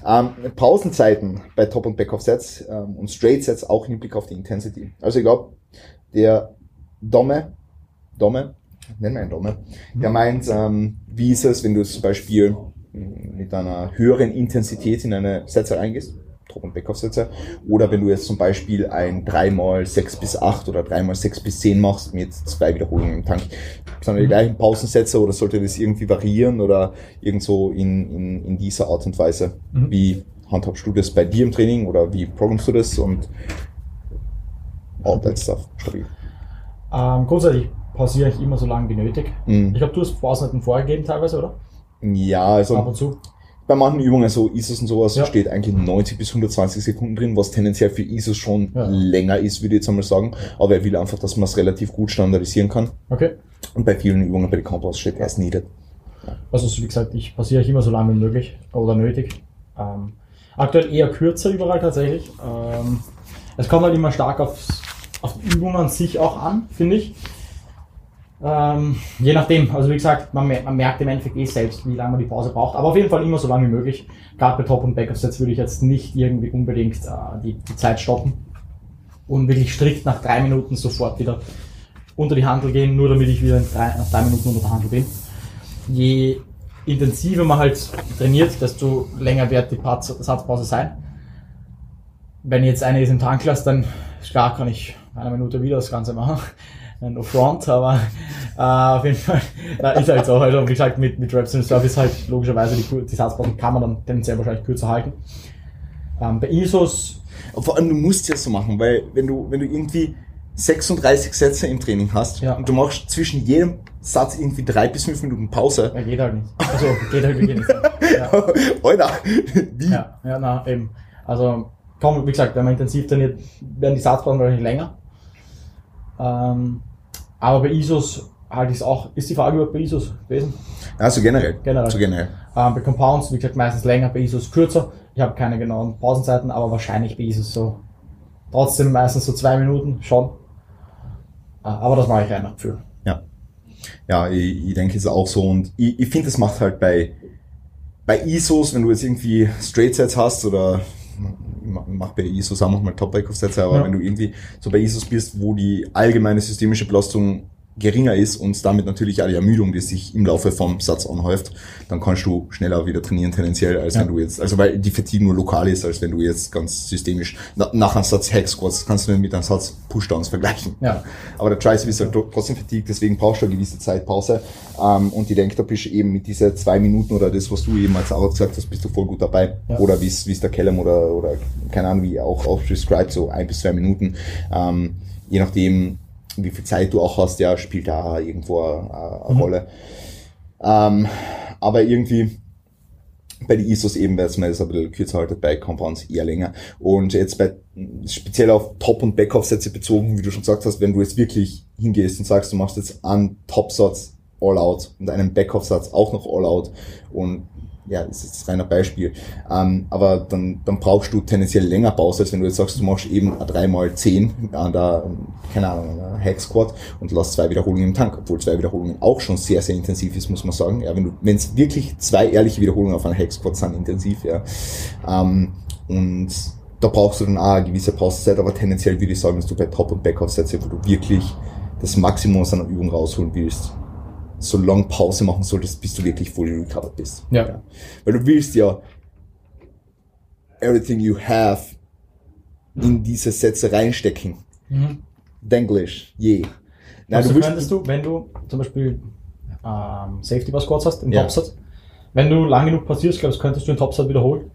Ähm, 0.06 0.30
Pausenzeiten 0.56 1.42
bei 1.56 1.66
Top- 1.66 1.86
und 1.86 1.98
Backoff-Sets 1.98 2.66
ähm, 2.70 2.96
und 2.96 3.10
Straight-Sets 3.10 3.66
auch 3.66 3.88
im 3.90 4.00
Blick 4.00 4.16
auf 4.16 4.28
die 4.28 4.36
Intensity. 4.36 4.94
Also 5.02 5.20
ich 5.20 5.26
glaube, 5.26 5.54
der 6.14 6.56
Domme, 7.02 7.54
Domme, 8.18 8.56
nennen 9.00 9.16
wir 9.16 9.24
ihn 9.24 9.30
Domme, 9.30 9.58
der 9.94 10.10
meint, 10.10 10.48
ähm, 10.50 10.98
wie 11.08 11.32
ist 11.32 11.46
es, 11.46 11.64
wenn 11.64 11.74
du 11.74 11.84
zum 11.84 12.02
Beispiel 12.02 12.56
mit 12.92 13.54
einer 13.54 13.92
höheren 13.96 14.32
Intensität 14.32 15.04
in 15.06 15.14
eine 15.14 15.44
Sätze 15.48 15.78
reingehst, 15.78 16.16
Top- 16.50 16.64
und 16.64 16.74
Backoff-Sätze, 16.74 17.30
oder 17.70 17.90
wenn 17.92 18.02
du 18.02 18.10
jetzt 18.10 18.26
zum 18.26 18.38
Beispiel 18.38 18.88
ein 18.88 19.24
3x6 19.24 20.20
bis 20.20 20.36
8 20.36 20.68
oder 20.68 20.82
3x6 20.82 21.44
bis 21.44 21.60
10 21.62 21.80
machst 21.80 22.14
mit 22.14 22.34
zwei 22.34 22.74
Wiederholungen 22.74 23.20
im 23.20 23.26
Tank. 23.26 23.44
Sind 24.02 24.18
die 24.18 24.28
gleichen 24.28 24.58
Pausensätze 24.58 25.22
oder 25.22 25.32
sollte 25.32 25.62
das 25.62 25.78
irgendwie 25.78 26.10
variieren 26.10 26.60
oder 26.60 26.94
irgendwo 27.22 27.72
in, 27.72 28.10
in, 28.12 28.46
in 28.46 28.58
dieser 28.58 28.88
Art 28.88 29.06
und 29.06 29.18
Weise? 29.18 29.60
Mhm. 29.72 29.92
Wie 29.92 30.26
handhabst 30.52 30.86
du 30.86 30.92
das 30.92 31.12
bei 31.12 31.26
dir 31.26 31.46
im 31.46 31.52
Training 31.52 31.86
oder 31.86 32.12
wie 32.12 32.26
programmst 32.26 32.68
du 32.68 32.72
das 32.72 32.98
und 32.98 33.30
all 35.04 35.22
that 35.22 35.38
stuff? 35.38 35.70
Stabil. 35.78 36.06
Ähm, 36.92 37.28
grundsätzlich 37.28 37.70
pausiere 37.94 38.30
ich 38.30 38.42
immer 38.42 38.58
so 38.58 38.66
lange 38.66 38.90
wie 38.90 38.96
nötig. 38.96 39.32
Mhm. 39.46 39.72
Ich 39.74 39.78
glaube, 39.78 39.94
du 39.94 40.02
hast 40.02 40.20
Pausenzeiten 40.20 40.62
vorgegeben 40.62 41.04
teilweise, 41.04 41.38
oder? 41.38 41.60
Ja, 42.02 42.46
Ab 42.46 42.56
also 42.56 42.76
und 42.80 42.96
zu. 42.96 43.18
Bei 43.70 43.76
manchen 43.76 44.00
Übungen, 44.00 44.28
so 44.30 44.50
ISOs 44.52 44.82
und 44.82 44.88
sowas, 44.88 45.16
Ja. 45.16 45.28
steht 45.28 45.48
eigentlich 45.48 45.76
90 45.76 46.18
bis 46.18 46.34
120 46.34 46.84
Sekunden 46.84 47.16
drin, 47.16 47.38
was 47.38 47.52
tendenziell 47.52 47.92
für 47.92 48.02
ISOs 48.02 48.36
schon 48.36 48.72
Ja. 48.74 48.88
länger 48.90 49.38
ist, 49.38 49.62
würde 49.62 49.76
ich 49.76 49.82
jetzt 49.82 49.90
einmal 49.90 50.02
sagen. 50.04 50.32
Aber 50.58 50.74
er 50.74 50.84
will 50.84 50.96
einfach, 50.96 51.20
dass 51.20 51.38
man 51.38 51.44
es 51.44 51.56
relativ 51.56 51.94
gut 51.94 52.10
standardisieren 52.10 52.68
kann. 52.68 52.90
Okay. 53.10 53.34
Und 53.76 53.86
bei 53.86 53.96
vielen 53.96 54.24
Übungen 54.24 54.50
bei 54.50 54.58
den 54.58 54.64
Compounds 54.64 54.98
steht 54.98 55.18
erst 55.18 55.38
needed. 55.38 55.66
Also 56.52 56.68
so 56.68 56.82
wie 56.82 56.88
gesagt, 56.88 57.14
ich 57.14 57.36
pausiere 57.36 57.62
ich 57.62 57.70
immer 57.70 57.84
so 57.84 57.92
lange 57.92 58.12
wie 58.16 58.18
möglich 58.18 58.58
oder 58.74 58.96
nötig. 58.96 59.44
Ähm, 59.78 60.14
aktuell 60.58 60.92
eher 60.92 61.10
kürzer 61.10 61.52
überall 61.52 61.80
tatsächlich. 61.80 62.28
Ähm, 62.44 63.02
es 63.56 63.70
kommt 63.70 63.84
halt 63.84 63.94
immer 63.94 64.12
stark 64.12 64.40
aufs, 64.40 64.82
auf 65.22 65.36
die 65.44 65.56
Übung 65.56 65.76
an 65.76 65.90
sich 65.90 66.18
auch 66.18 66.42
an, 66.42 66.64
finde 66.76 66.96
ich. 66.96 67.14
Ähm, 68.42 68.96
je 69.20 69.34
nachdem, 69.34 69.76
also 69.76 69.90
wie 69.90 69.96
gesagt, 69.96 70.34
man, 70.34 70.48
man 70.48 70.76
merkt 70.76 71.02
im 71.02 71.10
Endeffekt 71.10 71.36
eh 71.36 71.46
selbst, 71.46 71.86
wie 71.86 71.96
lange 71.96 72.12
man 72.12 72.20
die 72.20 72.26
Pause 72.26 72.52
braucht. 72.52 72.76
Aber 72.76 72.90
auf 72.90 72.96
jeden 72.96 73.10
Fall 73.10 73.24
immer 73.24 73.38
so 73.38 73.48
lange 73.48 73.68
wie 73.68 73.72
möglich. 73.72 74.08
Gerade 74.38 74.58
bei 74.58 74.64
Top- 74.64 74.84
und 74.84 74.96
Backup-Sets 74.96 75.40
würde 75.40 75.52
ich 75.52 75.58
jetzt 75.58 75.84
nicht 75.84 76.16
irgendwie 76.16 76.50
unbedingt 76.50 76.98
äh, 77.06 77.42
die, 77.44 77.54
die 77.54 77.76
Zeit 77.76 78.00
stoppen 78.00 78.34
und 79.28 79.48
wirklich 79.48 79.74
strikt 79.74 80.06
nach 80.06 80.22
drei 80.22 80.42
Minuten 80.42 80.76
sofort 80.76 81.20
wieder 81.20 81.40
unter 82.16 82.36
die 82.36 82.46
Handel 82.46 82.72
gehen, 82.72 82.96
nur 82.96 83.10
damit 83.10 83.28
ich 83.28 83.42
wieder 83.42 83.60
drei, 83.60 83.96
nach 83.98 84.10
drei 84.10 84.24
Minuten 84.24 84.50
unter 84.50 84.62
der 84.62 84.72
Handel 84.72 84.90
bin. 84.90 85.06
Je 85.88 86.38
intensiver 86.86 87.44
man 87.44 87.60
halt 87.60 87.90
trainiert, 88.18 88.60
desto 88.62 89.08
länger 89.20 89.50
wird 89.50 89.72
die 89.72 89.80
Satzpause 90.02 90.64
sein. 90.64 90.98
Wenn 92.44 92.64
jetzt 92.64 92.84
eine 92.84 93.02
ist 93.02 93.10
im 93.10 93.20
Tank 93.20 93.44
lasse, 93.46 93.66
dann 93.66 93.86
klar, 94.24 94.56
kann 94.56 94.68
ich 94.68 94.96
eine 95.14 95.32
Minute 95.32 95.62
wieder 95.62 95.76
das 95.76 95.92
Ganze 95.92 96.14
machen. 96.14 96.40
No 97.02 97.24
front, 97.24 97.68
aber 97.70 98.00
äh, 98.58 98.62
auf 98.62 99.06
jeden 99.06 99.16
Fall, 99.16 99.42
na, 99.82 99.92
ist 99.92 100.10
halt 100.10 100.26
so. 100.26 100.36
Also, 100.36 100.62
wie 100.64 100.72
gesagt, 100.72 100.98
mit, 100.98 101.18
mit 101.18 101.34
Reps 101.34 101.56
und 101.56 101.64
Service 101.64 101.96
halt 101.96 102.28
logischerweise 102.28 102.76
die, 102.76 103.06
die 103.06 103.16
Satzpausen 103.16 103.56
kann 103.56 103.74
man 103.74 103.82
dann 103.82 104.06
tendenziell 104.06 104.38
wahrscheinlich 104.38 104.66
kürzer 104.66 104.90
halten. 104.90 105.14
Ähm, 106.20 106.42
bei 106.42 106.50
ISOs, 106.50 107.22
Vor 107.54 107.78
allem, 107.78 107.88
du 107.88 107.96
musst 107.96 108.28
ja 108.28 108.36
so 108.36 108.50
machen, 108.50 108.78
weil 108.78 109.04
wenn 109.14 109.28
du, 109.28 109.48
wenn 109.50 109.62
du 109.62 109.66
irgendwie 109.66 110.14
36 110.56 111.32
Sätze 111.34 111.68
im 111.68 111.80
Training 111.80 112.10
hast 112.14 112.42
Ja. 112.42 112.56
und 112.56 112.68
du 112.68 112.74
machst 112.74 113.10
zwischen 113.10 113.46
jedem 113.46 113.76
Satz 114.02 114.38
irgendwie 114.38 114.66
drei 114.66 114.90
bis 114.90 115.06
fünf 115.06 115.22
Minuten 115.24 115.50
Pause, 115.50 115.94
ja, 115.96 116.02
geht 116.02 116.20
halt 116.20 116.34
nicht. 116.34 116.48
Also, 116.58 116.86
geht 117.12 117.24
halt 117.24 117.38
wirklich 117.40 117.60
nicht. 117.60 117.70
Ja. 118.18 118.30
Alter, 118.84 119.10
wie? 119.78 119.90
Ja, 119.90 120.20
ja, 120.26 120.38
na, 120.38 120.68
eben. 120.68 120.90
Also, 121.26 121.72
komm, 122.02 122.26
wie 122.28 122.32
gesagt, 122.32 122.58
wenn 122.58 122.66
man 122.66 122.74
intensiv 122.74 123.08
trainiert, 123.08 123.40
werden 123.62 123.96
die 123.96 124.02
Satzpausen 124.02 124.38
wahrscheinlich 124.38 124.64
länger. 124.64 124.98
Ähm, 126.20 126.82
aber 127.40 127.62
bei 127.62 127.72
ISOs 127.72 128.30
halte 128.50 128.72
ich 128.72 128.80
es 128.80 128.84
auch, 128.84 129.10
ist 129.16 129.30
die 129.30 129.36
Frage 129.36 129.56
überhaupt 129.56 129.74
bei 129.74 129.80
ISOs 129.80 130.14
gewesen? 130.28 130.54
Also 130.98 131.22
generell. 131.22 131.60
Generell. 131.64 131.92
So 131.92 131.98
generell. 131.98 132.30
Ähm, 132.56 132.74
bei 132.74 132.82
Compounds, 132.82 133.32
wie 133.32 133.38
gesagt, 133.38 133.56
meistens 133.56 133.86
länger, 133.86 134.10
bei 134.10 134.20
ISOs 134.20 134.52
kürzer. 134.52 134.92
Ich 135.16 135.22
habe 135.22 135.36
keine 135.36 135.58
genauen 135.58 135.98
Pausenzeiten, 136.00 136.52
aber 136.52 136.72
wahrscheinlich 136.72 137.18
bei 137.18 137.24
ISOs 137.24 137.54
so, 137.54 137.80
trotzdem 138.52 138.92
meistens 138.92 139.26
so 139.26 139.34
zwei 139.34 139.58
Minuten 139.58 140.02
schon. 140.02 140.30
Äh, 141.64 141.68
aber 141.68 141.96
das 141.96 142.08
mache 142.08 142.26
ich 142.26 142.32
rein 142.32 142.44
nach 142.44 142.56
Gefühl. 142.56 142.80
Ja. 143.06 143.22
Ja, 144.08 144.30
ich, 144.30 144.68
ich 144.68 144.74
denke 144.74 144.98
es 144.98 145.04
ist 145.04 145.08
auch 145.08 145.28
so 145.28 145.44
und 145.50 145.72
ich, 145.78 146.00
ich 146.00 146.10
finde, 146.10 146.26
das 146.26 146.38
macht 146.38 146.60
halt 146.60 146.80
bei, 146.80 147.14
bei 148.06 148.22
ISOs, 148.24 148.74
wenn 148.74 148.82
du 148.82 148.90
jetzt 148.90 149.04
irgendwie 149.04 149.50
Straight 149.62 149.96
Sets 149.96 150.18
hast 150.18 150.44
oder 150.46 150.82
mach- 151.70 152.14
bei 152.14 152.24
ISOs 152.24 152.62
auch 152.62 152.70
manchmal 152.72 152.96
Top 152.96 153.12
Backoff 153.12 153.36
Sets, 153.36 153.58
aber 153.60 153.78
Ja. 153.78 153.84
wenn 153.86 153.92
du 153.94 154.00
irgendwie 154.00 154.34
so 154.60 154.70
bei 154.70 154.80
ISOs 154.80 155.06
bist, 155.06 155.40
wo 155.40 155.54
die 155.54 155.88
allgemeine 155.94 156.42
systemische 156.42 156.86
Belastung 156.86 157.44
geringer 157.80 158.16
ist 158.16 158.36
und 158.36 158.64
damit 158.66 158.86
natürlich 158.86 159.22
auch 159.24 159.28
die 159.28 159.36
Ermüdung, 159.36 159.72
die 159.72 159.80
sich 159.82 160.14
im 160.14 160.26
Laufe 160.26 160.52
vom 160.52 160.80
Satz 160.80 161.06
anhäuft, 161.06 161.52
dann 161.88 162.00
kannst 162.00 162.26
du 162.26 162.48
schneller 162.52 162.86
wieder 162.86 163.02
trainieren 163.02 163.32
tendenziell, 163.32 163.78
als 163.80 163.96
Ja. 163.96 164.02
wenn 164.02 164.10
du 164.10 164.20
jetzt, 164.20 164.40
also 164.42 164.58
weil 164.58 164.78
die 164.78 164.92
Fatigue 164.92 165.26
nur 165.26 165.36
lokal 165.36 165.68
ist, 165.70 165.86
als 165.86 166.02
wenn 166.02 166.12
du 166.12 166.22
jetzt 166.22 166.52
ganz 166.52 166.88
systemisch 166.90 167.38
na, 167.56 167.70
nach 167.74 167.96
einem 167.96 168.04
Satz 168.04 168.32
Hack 168.34 168.48
Squats 168.48 168.86
kannst 168.86 169.08
du 169.08 169.18
mit 169.18 169.34
einem 169.34 169.44
Satz 169.44 169.76
Pushdowns 169.90 170.28
vergleichen. 170.28 170.76
Ja. 170.82 171.04
Aber 171.38 171.50
der 171.50 171.60
Tricep 171.60 171.88
ist 171.90 172.00
halt 172.00 172.12
trotzdem 172.14 172.56
fatigued, 172.56 172.88
deswegen 172.90 173.18
brauchst 173.18 173.42
du 173.42 173.46
eine 173.48 173.56
gewisse 173.56 173.80
Zeitpause. 173.80 174.42
Ähm, 174.82 175.10
und 175.10 175.30
ich 175.30 175.36
denke, 175.36 175.56
da 175.56 175.64
bist 175.64 175.86
du 175.86 175.90
eben 175.90 176.12
mit 176.12 176.28
diese 176.28 176.54
zwei 176.56 176.80
Minuten 176.80 177.14
oder 177.14 177.30
das, 177.30 177.50
was 177.52 177.64
du 177.64 177.78
eben 177.78 177.96
als 177.98 178.12
auch 178.12 178.30
gesagt 178.30 178.56
hast, 178.58 178.70
bist 178.70 178.84
du 178.86 178.90
voll 178.90 179.06
gut 179.06 179.22
dabei. 179.22 179.58
Ja. 179.68 179.80
Oder 179.80 180.00
wie 180.02 180.08
es 180.08 180.40
der 180.40 180.50
Kellum 180.50 180.80
oder, 180.80 181.12
oder 181.12 181.38
keine 181.72 181.88
Ahnung, 181.90 182.04
wie 182.04 182.20
auch, 182.20 182.44
prescribed, 182.66 183.12
so 183.12 183.30
ein 183.30 183.48
bis 183.48 183.62
zwei 183.62 183.74
Minuten. 183.74 184.16
Ähm, 184.52 184.96
je 185.30 185.40
nachdem, 185.40 185.98
wie 186.38 186.52
viel 186.52 186.64
Zeit 186.64 186.94
du 186.94 187.02
auch 187.02 187.18
hast, 187.18 187.40
ja, 187.40 187.58
spielt 187.58 187.88
da 187.88 188.20
irgendwo 188.20 188.62
eine, 188.62 189.26
eine 189.26 189.36
Mhm. 189.36 189.42
Rolle. 189.42 189.68
Ähm, 190.62 191.08
aber 191.60 191.84
irgendwie, 191.84 192.40
bei 193.48 193.56
den 193.56 193.68
ISOs 193.68 193.96
eben, 193.96 194.18
weil 194.18 194.30
man 194.38 194.50
das 194.50 194.62
ein 194.62 194.68
bisschen 194.68 194.92
kürzer 194.92 195.18
haltet, 195.20 195.42
bei 195.42 195.56
Compounds 195.56 196.04
eher 196.06 196.26
länger. 196.26 196.54
Und 196.80 197.14
jetzt 197.14 197.38
bei, 197.38 197.54
speziell 198.06 198.50
auf 198.50 198.78
Top- 198.80 199.02
und 199.04 199.16
Backoff-Sätze 199.16 199.72
bezogen, 199.72 200.18
wie 200.18 200.22
du 200.22 200.32
schon 200.32 200.42
gesagt 200.42 200.66
hast, 200.66 200.82
wenn 200.82 200.94
du 200.94 201.02
jetzt 201.02 201.18
wirklich 201.18 201.66
hingehst 201.78 202.20
und 202.20 202.26
sagst, 202.26 202.52
du 202.52 202.58
machst 202.58 202.78
jetzt 202.78 203.04
einen 203.04 203.38
Top-Satz 203.48 204.14
all 204.42 204.58
out 204.58 204.94
und 205.00 205.10
einen 205.10 205.34
Backoff-Satz 205.34 205.90
auch 205.94 206.14
noch 206.14 206.26
all 206.26 206.46
out 206.46 206.72
und 207.12 207.48
ja, 207.90 208.04
das 208.04 208.24
ist 208.24 208.36
jetzt 208.36 208.48
reiner 208.48 208.66
Beispiel. 208.66 209.14
Ähm, 209.50 209.88
aber 209.90 210.18
dann, 210.18 210.62
dann 210.64 210.80
brauchst 210.80 211.12
du 211.14 211.22
tendenziell 211.22 211.66
länger 211.66 211.92
Pause, 211.92 212.24
als 212.24 212.32
wenn 212.32 212.40
du 212.40 212.46
jetzt 212.46 212.58
sagst, 212.58 212.80
du 212.80 212.84
machst 212.84 213.08
eben 213.08 213.34
ein 213.40 213.48
3x10 213.48 214.54
an 214.54 214.72
der, 214.72 215.04
keine 215.54 215.70
Ahnung, 215.70 215.90
an 215.92 215.98
der 215.98 216.20
Hack 216.20 216.40
Squat 216.40 216.74
und 217.00 217.12
lässt 217.12 217.34
zwei 217.34 217.50
Wiederholungen 217.50 217.90
im 217.90 217.94
Tank, 217.94 218.18
obwohl 218.18 218.40
zwei 218.40 218.58
Wiederholungen 218.58 218.98
auch 219.02 219.20
schon 219.20 219.38
sehr, 219.38 219.62
sehr 219.62 219.76
intensiv 219.76 220.16
ist, 220.16 220.30
muss 220.30 220.44
man 220.44 220.54
sagen. 220.54 220.82
Ja, 220.82 220.94
wenn 220.96 221.36
es 221.36 221.56
wirklich 221.56 221.98
zwei 221.98 222.30
ehrliche 222.30 222.62
Wiederholungen 222.62 222.96
auf 222.96 223.06
einer 223.06 223.18
Hack 223.18 223.32
Squat 223.32 223.56
sind, 223.56 223.76
intensiv, 223.76 224.24
ja. 224.24 224.44
Ähm, 225.08 225.54
und 225.88 226.30
da 226.80 226.88
brauchst 226.88 227.22
du 227.22 227.26
dann 227.26 227.38
auch 227.38 227.54
eine 227.54 227.66
gewisse 227.66 227.92
Pausezeit, 227.92 228.40
aber 228.40 228.54
tendenziell 228.54 229.00
würde 229.00 229.12
ich 229.12 229.20
sagen, 229.20 229.38
dass 229.38 229.48
du 229.48 229.56
bei 229.56 229.66
Top- 229.66 229.92
und 229.92 230.04
Backoff-Sätze, 230.04 230.60
wo 230.64 230.68
du 230.68 230.78
wirklich 230.86 231.24
das 231.82 231.98
Maximum 231.98 232.42
aus 232.42 232.54
einer 232.54 232.66
Übung 232.66 232.90
rausholen 232.90 233.34
willst, 233.34 233.74
so 234.40 234.58
lange 234.58 234.84
Pause 234.84 235.24
machen 235.24 235.44
solltest, 235.44 235.82
bis 235.82 235.94
du 235.96 236.04
wirklich 236.04 236.30
fully 236.32 236.54
recovered 236.56 236.96
bist. 236.96 237.26
Ja. 237.32 237.62
Weil 238.06 238.14
du 238.14 238.26
willst 238.26 238.56
ja 238.56 238.82
everything 240.62 241.00
you 241.00 241.18
have 241.20 241.76
in 242.76 243.04
diese 243.04 243.32
Sätze 243.32 243.72
reinstecken. 243.72 244.38
Mhm. 244.70 245.04
Denglish, 245.42 246.14
je. 246.18 246.42
Nein, 246.42 247.18
Also 247.18 247.34
du 247.34 247.40
könntest 247.40 247.72
du, 247.72 247.86
wenn 247.86 248.04
du 248.04 248.30
zum 248.48 248.60
Beispiel 248.60 249.00
ähm, 249.64 250.20
Safety 250.22 250.52
Bar 250.52 250.62
Squats 250.62 250.86
hast, 250.86 251.04
im 251.04 251.12
Ja. 251.12 251.24
Topsatz, 251.24 251.56
wenn 252.14 252.30
du 252.30 252.46
lang 252.46 252.66
genug 252.66 252.86
passierst, 252.86 253.20
glaubst 253.20 253.40
könntest 253.40 253.68
du 253.68 253.72
den 253.74 253.78
Topsatz 253.78 254.08
wiederholen? 254.08 254.52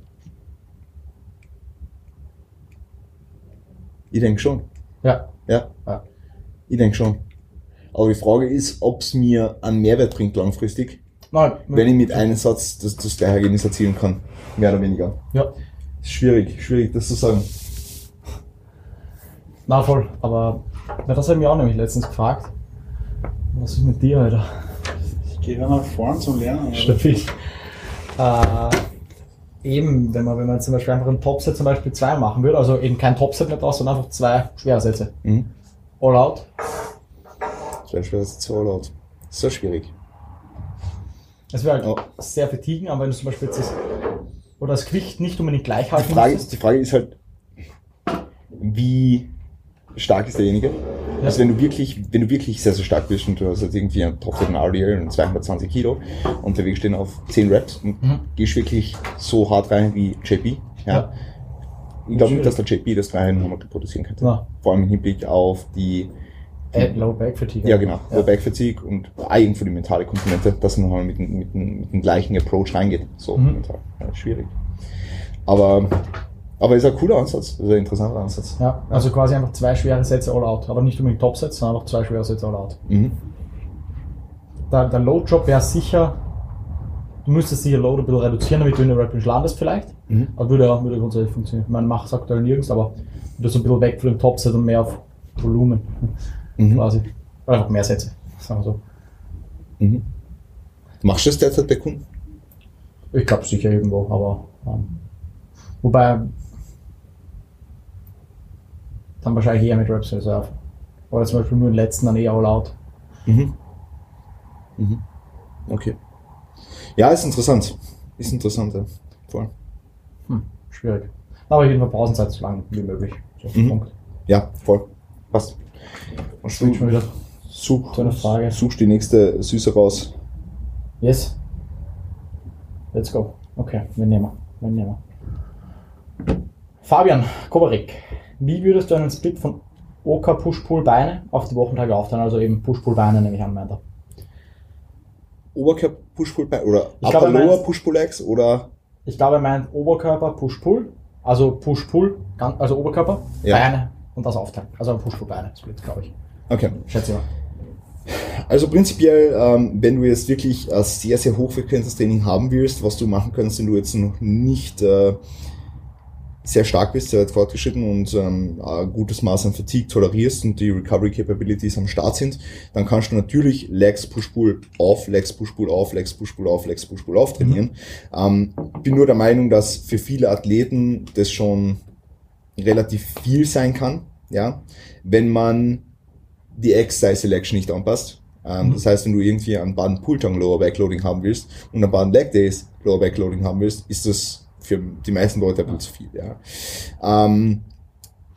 ich 4.10 4.20
denke 4.20 4.40
schon. 4.40 4.62
Ja. 5.02 5.28
Ja, 5.48 5.70
ja. 5.86 6.04
ich 6.68 6.78
denke 6.78 6.94
schon. 6.96 7.18
Aber 7.94 8.08
die 8.08 8.14
Frage 8.14 8.48
ist, 8.48 8.82
ob 8.82 9.00
es 9.00 9.14
mir 9.14 9.56
einen 9.62 9.78
Mehrwert 9.80 10.14
bringt 10.14 10.36
langfristig, 10.36 11.00
Nein, 11.30 11.52
wenn 11.68 11.88
ich 11.88 11.94
mit 11.94 12.12
einem 12.12 12.36
Satz 12.36 12.78
das, 12.78 12.94
das 12.96 13.16
gleiche 13.16 13.34
Ergebnis 13.34 13.64
erzielen 13.64 13.96
kann. 13.96 14.20
Mehr 14.56 14.70
oder 14.70 14.80
weniger. 14.82 15.14
Ja, 15.32 15.52
Ist 16.02 16.12
schwierig, 16.12 16.62
schwierig, 16.62 16.92
das 16.92 17.08
zu 17.08 17.14
sagen. 17.14 17.42
na 19.66 19.82
voll. 19.82 20.08
Aber 20.20 20.62
na, 21.06 21.14
das 21.14 21.28
haben 21.28 21.40
wir 21.40 21.50
auch 21.50 21.56
nämlich 21.56 21.76
letztens 21.76 22.06
gefragt. 22.06 22.52
Was 23.54 23.72
ist 23.72 23.84
mit 23.84 24.02
dir, 24.02 24.18
Alter? 24.20 24.44
Ich 25.32 25.40
gehe 25.40 25.58
dann 25.58 25.70
nach 25.70 25.84
vorn 25.84 26.20
zum 26.20 26.38
Lernen. 26.38 26.74
Stabil. 26.74 27.20
Äh, 28.18 28.70
eben, 29.64 30.12
wenn 30.14 30.24
man, 30.24 30.38
wenn 30.38 30.46
man 30.46 30.60
zum 30.60 30.74
Beispiel 30.74 30.94
einfach 30.94 31.08
ein 31.08 31.20
Topset 31.20 31.56
zum 31.56 31.64
Beispiel 31.64 31.92
zwei 31.92 32.16
machen 32.16 32.42
würde, 32.42 32.58
also 32.58 32.78
eben 32.78 32.98
kein 32.98 33.16
Topset 33.16 33.48
mehr 33.48 33.56
draus, 33.56 33.78
sondern 33.78 33.96
einfach 33.96 34.10
zwei 34.10 34.50
Schwersätze. 34.56 35.12
Mhm. 35.22 35.46
All 36.00 36.16
out. 36.16 36.46
Schwere 38.02 38.24
Sätze 38.24 38.52
all 38.54 38.66
out. 38.66 38.92
So 39.30 39.50
schwierig. 39.50 39.92
Es 41.52 41.64
wäre 41.64 41.76
halt 41.76 41.86
Oh. 41.86 41.96
sehr 42.18 42.48
vertiegen, 42.48 42.88
aber 42.88 43.02
wenn 43.04 43.10
du 43.10 43.16
zum 43.16 43.26
Beispiel 43.26 43.46
jetzt 43.48 43.58
das, 43.60 43.72
oder 44.58 44.72
das 44.72 44.86
Gewicht 44.86 45.20
nicht 45.20 45.38
unbedingt 45.38 45.64
gleich 45.64 45.86
Die 45.86 45.92
halten 45.92 46.12
Frage, 46.12 46.32
müsstest. 46.32 46.52
die 46.52 46.56
Frage 46.56 46.78
ist 46.78 46.92
halt, 46.92 47.16
wie 48.50 49.28
stark 49.96 50.28
ist 50.28 50.38
derjenige? 50.38 50.70
Also 51.22 51.38
wenn 51.40 51.48
du 51.48 51.60
wirklich, 51.60 52.00
wenn 52.12 52.22
du 52.22 52.30
wirklich 52.30 52.60
sehr, 52.62 52.72
sehr 52.74 52.84
stark 52.84 53.08
bist 53.08 53.28
und 53.28 53.40
du 53.40 53.48
hast 53.48 53.62
jetzt 53.62 53.74
irgendwie 53.74 54.04
einen 54.04 54.18
Top 54.20 54.34
RDL 54.40 55.00
und 55.00 55.12
220 55.12 55.70
Kilo 55.70 55.98
und 56.42 56.58
der 56.58 56.64
Weg 56.64 56.76
stehen 56.76 56.94
auf 56.94 57.22
10 57.28 57.48
Reps 57.48 57.76
und 57.76 58.02
Mhm. 58.02 58.20
gehst 58.36 58.56
wirklich 58.56 58.96
so 59.16 59.48
hart 59.48 59.70
rein 59.70 59.94
wie 59.94 60.16
JP, 60.24 60.56
ja. 60.86 60.92
Ja. 60.94 61.12
Ich 62.08 62.18
glaube 62.18 62.34
nicht, 62.34 62.44
dass 62.44 62.56
der 62.56 62.64
JP 62.66 62.94
das 62.96 63.14
rein 63.14 63.40
nochmal 63.40 63.58
produzieren 63.58 64.04
könnte. 64.04 64.24
Ja. 64.24 64.46
Vor 64.60 64.72
allem 64.72 64.82
im 64.82 64.88
Hinblick 64.90 65.24
auf 65.24 65.66
die, 65.74 66.10
Äh, 66.74 66.92
Low 66.94 67.12
Back 67.12 67.38
Fatigue. 67.38 67.68
ja 67.68 67.76
genau, 67.76 68.00
Ja. 68.10 68.16
Low 68.18 68.22
Back 68.24 68.40
Fatigue 68.40 68.82
und 68.86 69.10
auch 69.16 69.34
irgendwo 69.34 69.64
die 69.64 69.70
mentale 69.70 70.04
Komponente, 70.04 70.52
dass 70.52 70.76
man 70.76 70.88
nochmal 70.88 71.04
mit, 71.04 71.18
dem- 71.18 71.38
mit, 71.38 71.54
mit 71.54 71.92
dem 71.92 72.02
gleichen 72.02 72.36
Approach 72.36 72.74
reingeht. 72.74 73.06
So 73.16 73.36
Mhm. 73.36 73.52
mental. 73.52 73.78
Ja, 74.00 74.14
schwierig. 74.14 74.46
Aber, 75.46 75.86
aber 76.58 76.76
ist 76.76 76.84
ein 76.84 76.94
cooler 76.96 77.16
Ansatz, 77.18 77.50
ist 77.52 77.60
ein 77.60 77.70
interessanter 77.70 78.18
Ansatz. 78.20 78.56
Ja, 78.60 78.82
also 78.90 79.10
quasi 79.10 79.34
einfach 79.34 79.52
zwei 79.52 79.74
schwere 79.74 80.04
Sätze 80.04 80.32
all 80.32 80.42
out. 80.44 80.68
Aber 80.70 80.82
nicht 80.82 80.98
unbedingt 80.98 81.20
Top-Sätze, 81.20 81.58
sondern 81.58 81.76
einfach 81.76 81.86
zwei 81.90 82.04
schwere 82.04 82.24
Sätze 82.24 82.46
all 82.46 82.54
out. 82.54 82.76
Mhm. 82.88 83.12
Der, 84.72 84.88
der 84.88 85.00
Load-Job 85.00 85.46
wäre 85.46 85.60
sicher, 85.60 86.14
du 87.26 87.30
müsstest 87.30 87.62
sicher 87.62 87.78
Load 87.78 88.02
ein 88.02 88.06
bisschen 88.06 88.20
reduzieren, 88.22 88.60
damit 88.60 88.78
du 88.78 88.82
in 88.82 88.88
der 88.88 88.98
Range 88.98 89.20
landest 89.24 89.58
vielleicht. 89.58 89.88
Mhm. 90.08 90.28
Aber 90.36 90.48
würde, 90.50 90.64
ja- 90.66 90.82
würde 90.82 90.98
grundsätzlich 90.98 91.32
funktionieren. 91.32 91.70
Man 91.70 91.86
macht 91.86 92.06
es 92.06 92.14
aktuell 92.14 92.40
nirgends, 92.42 92.70
aber 92.70 92.92
wieder 93.38 93.48
so 93.50 93.58
ein 93.58 93.62
bisschen 93.62 93.80
weg 93.80 94.00
von 94.00 94.10
dem 94.10 94.18
Top-Set 94.18 94.54
und 94.54 94.64
mehr 94.64 94.80
auf 94.80 94.98
Volumen 95.36 95.80
Mhm. 96.56 96.74
quasi. 96.74 97.02
Oder 97.46 97.56
einfach 97.58 97.68
mehr 97.70 97.84
Sätze, 97.84 98.12
sagen 98.38 98.60
wir 98.60 98.64
so. 98.64 98.80
Mhm. 99.78 100.02
Machst 101.02 101.26
du 101.26 101.30
das 101.30 101.38
derzeit 101.38 101.68
bei 101.68 101.76
Kunden? 101.76 102.06
Ich 103.12 103.26
glaube 103.26 103.44
sicher 103.44 103.70
irgendwo, 103.70 104.06
aber 104.10 104.44
ähm, 104.66 104.98
wobei 105.82 106.20
dann 109.20 109.34
wahrscheinlich 109.34 109.68
eher 109.68 109.76
mit 109.76 109.88
Reps 109.88 110.12
Reserve. 110.12 110.48
Oder 111.10 111.24
zum 111.26 111.40
Beispiel 111.40 111.58
nur 111.58 111.70
den 111.70 111.74
letzten 111.76 112.06
dann 112.06 112.16
eher 112.16 112.32
all 112.32 112.46
out. 112.46 112.74
Mhm. 113.26 113.54
Mhm. 114.76 114.98
Okay. 115.68 115.96
Ja, 116.96 117.08
ist 117.10 117.24
interessant. 117.24 117.76
Ist 118.18 118.32
interessant, 118.32 118.74
ja. 118.74 118.84
Voll. 119.28 119.48
Hm, 120.28 120.42
schwierig. 120.70 121.10
Aber 121.48 121.66
jeden 121.66 121.80
Fall 121.80 121.88
Pausenzeit 121.90 122.30
so 122.32 122.42
lang 122.44 122.64
wie 122.70 122.82
möglich. 122.82 123.12
So, 123.42 123.60
Mhm. 123.60 123.82
Ja, 124.26 124.50
voll. 124.64 124.86
Passt. 125.30 125.56
Und 126.42 126.50
Switch 126.50 126.80
mal 126.80 126.88
wieder. 126.90 127.02
such, 127.48 127.98
eine 127.98 128.12
Frage. 128.12 128.50
suchst 128.50 128.80
die 128.80 128.86
nächste 128.86 129.42
Süße 129.42 129.72
raus. 129.74 130.14
Yes. 131.00 131.36
Let's 132.92 133.12
go. 133.12 133.34
Okay, 133.56 133.82
wir 133.96 134.06
nehmen. 134.06 134.30
Wir 134.60 134.70
nehmen. 134.70 134.96
Fabian 136.82 137.24
Kovarik, 137.50 137.92
wie 138.40 138.62
würdest 138.62 138.90
du 138.90 138.94
einen 138.94 139.10
Split 139.10 139.38
von 139.38 139.60
OK 140.04 140.38
Push-Pull-Beine 140.42 141.22
auf 141.30 141.48
die 141.48 141.54
Wochentage 141.54 141.94
aufteilen? 141.96 142.22
Also 142.24 142.38
eben 142.40 142.62
Push-Pull-Beine 142.62 143.20
nehme 143.22 143.36
ich 143.36 143.42
an, 143.42 143.54
meint 143.54 143.70
er. 143.70 143.80
Oberkörper 145.54 145.96
Push-Pull 146.16 146.46
Back 146.46 146.64
oder 146.64 146.90
Ich 147.00 147.10
glaube, 147.10 147.26
Upper 147.28 147.38
er 147.38 147.44
Lower 147.46 147.54
meint- 147.56 147.64
Push-Pull 147.64 147.94
Legs 147.94 148.20
oder 148.20 148.68
Ich 149.04 149.16
glaube, 149.16 149.36
er 149.36 149.40
meint 149.40 149.68
Oberkörper 149.72 150.32
Push-Pull, 150.32 150.92
also 151.22 151.52
Push-Pull, 151.52 152.18
also 152.38 152.76
Oberkörper, 152.78 153.22
Ja. 153.42 153.56
Beine 153.56 153.90
und 154.14 154.24
das 154.24 154.36
aufteilen. 154.36 154.68
Also 154.78 154.92
ein 154.92 154.98
Push-Pull-Beine-Split, 154.98 155.82
glaube 155.82 156.02
ich. 156.02 156.12
okay. 156.48 156.70
Schätze 156.86 157.12
ich 157.12 157.18
mal. 157.18 157.24
Also 158.48 158.68
prinzipiell, 158.68 159.34
ähm, 159.38 159.78
wenn 159.80 159.96
du 159.96 160.04
jetzt 160.04 160.28
wirklich 160.28 160.72
ein 160.72 160.84
sehr, 160.84 161.16
sehr 161.16 161.36
hochfrequentes 161.36 161.96
Training 161.96 162.24
haben 162.24 162.50
willst, 162.50 162.82
was 162.82 162.96
du 162.96 163.06
machen 163.06 163.32
kannst, 163.34 163.58
wenn 163.58 163.66
du 163.66 163.76
jetzt 163.76 163.94
noch 163.94 164.20
nicht 164.20 164.82
äh, 164.82 165.14
sehr 166.44 166.64
stark 166.64 166.92
bist, 166.92 167.08
sehr 167.08 167.22
weit 167.22 167.30
fortgeschritten 167.30 167.90
und 167.90 168.12
ähm, 168.12 168.60
ein 168.62 168.92
gutes 168.92 169.22
Maß 169.22 169.46
an 169.46 169.54
Fatigue 169.54 169.88
tolerierst 169.88 170.44
und 170.44 170.60
die 170.60 170.68
Recovery 170.68 171.10
Capabilities 171.10 171.78
am 171.78 171.88
Start 171.88 172.16
sind, 172.16 172.38
dann 172.74 172.84
kannst 172.84 173.12
du 173.12 173.16
natürlich 173.16 173.68
Legs 173.70 174.06
Push-Pull 174.06 174.60
auf, 174.78 175.08
Legs 175.08 175.32
Push-Pull 175.32 175.70
auf, 175.70 175.94
Legs 175.94 176.12
Push-Pull 176.12 176.46
auf, 176.46 176.66
Legs 176.66 176.84
Push-Pull 176.84 177.16
auf 177.16 177.32
trainieren. 177.32 177.70
Ähm, 178.14 178.52
bin 178.82 178.94
nur 178.94 179.06
der 179.06 179.14
Meinung, 179.14 179.48
dass 179.48 179.76
für 179.76 179.98
viele 179.98 180.28
Athleten 180.28 181.06
das 181.14 181.30
schon 181.30 181.78
relativ 182.58 183.04
viel 183.22 183.46
sein 183.46 183.74
kann, 183.74 184.02
ja, 184.30 184.62
wenn 185.02 185.28
man 185.28 185.82
die 186.56 186.72
Exercise 186.72 187.22
Selection 187.22 187.56
nicht 187.56 187.70
anpasst. 187.70 188.20
Ähm, 188.44 188.68
Mhm. 188.68 188.72
Das 188.74 188.86
heißt, 188.86 189.06
wenn 189.06 189.12
du 189.14 189.20
irgendwie 189.20 189.56
einen 189.56 189.74
Baden 189.74 190.00
Pulltang 190.02 190.34
Lower 190.38 190.58
Backloading 190.58 191.02
haben 191.02 191.22
willst 191.22 191.48
und 191.72 191.82
einen 191.82 191.90
Baden 191.90 192.12
Leg 192.12 192.30
Days 192.30 192.68
Lower 192.84 193.00
Backloading 193.00 193.42
haben 193.44 193.58
willst, 193.60 193.84
ist 193.88 194.06
das 194.06 194.46
für 194.60 194.78
die 194.78 195.12
meisten 195.12 195.40
Leute 195.40 195.62
ein 195.62 195.66
bisschen 195.66 195.80
zu 195.80 195.92
viel. 195.92 196.10
Ja. 196.14 197.26
Ähm, 197.26 197.62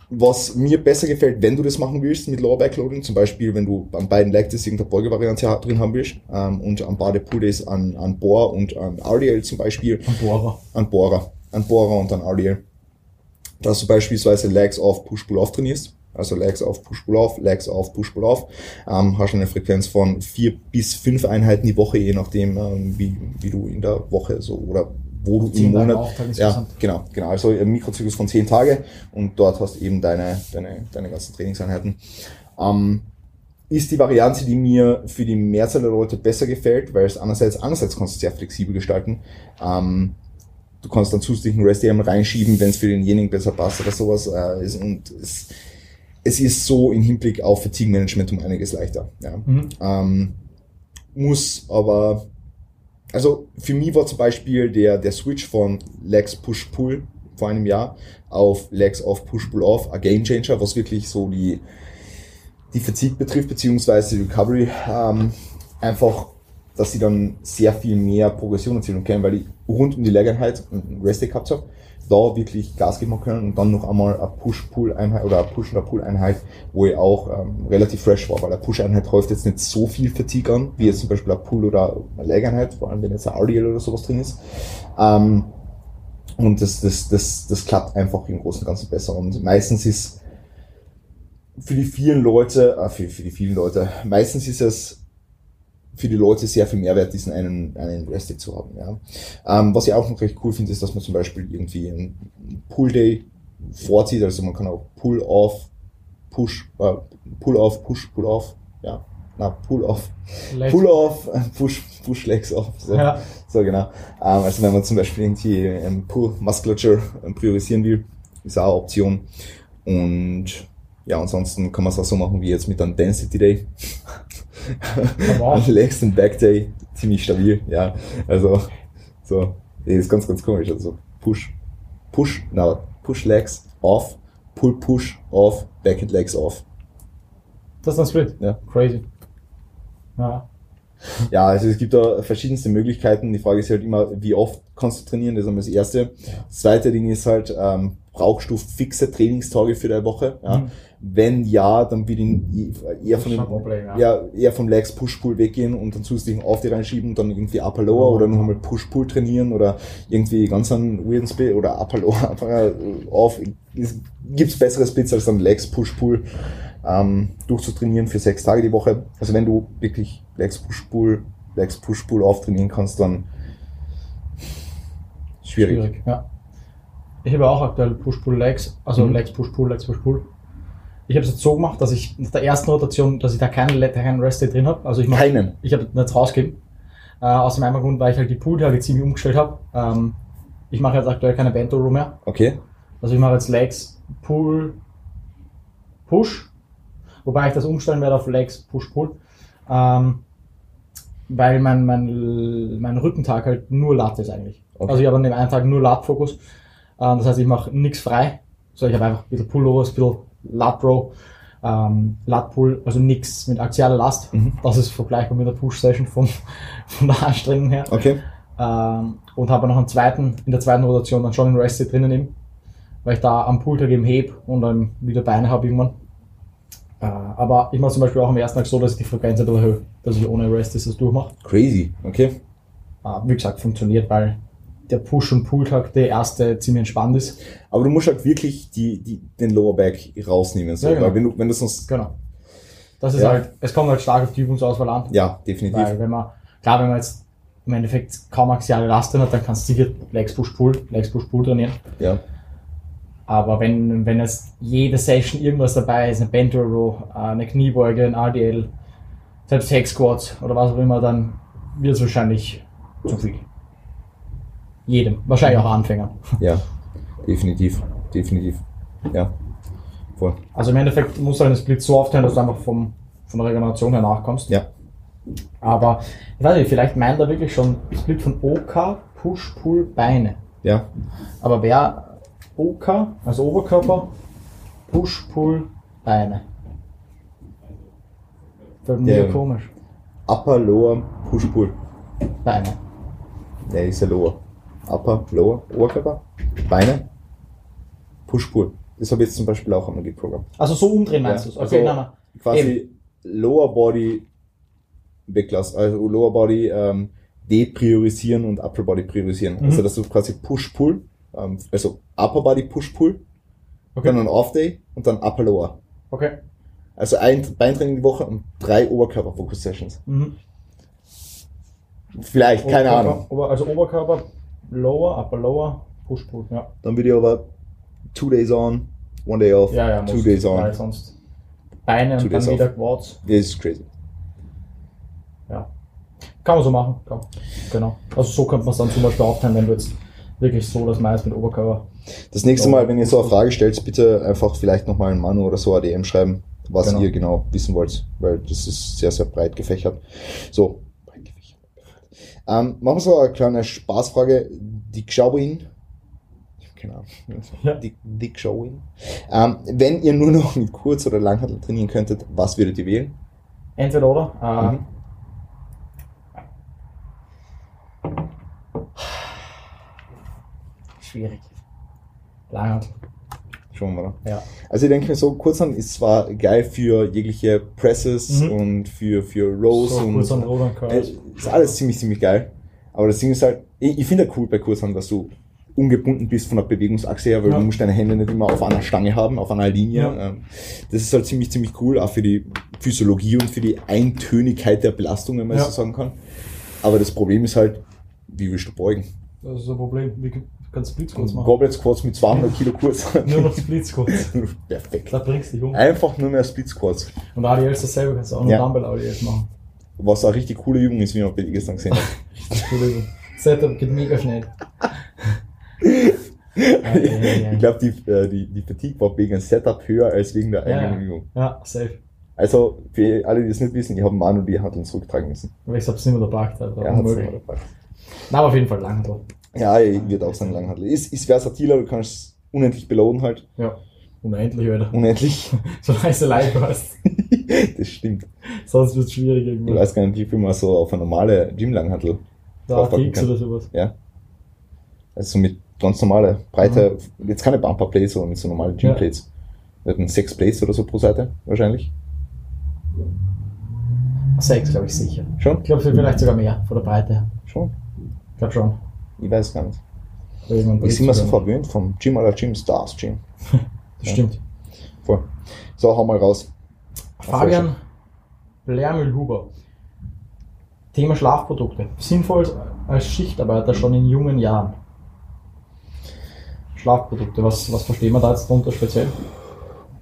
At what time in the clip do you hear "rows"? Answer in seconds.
379.54-379.92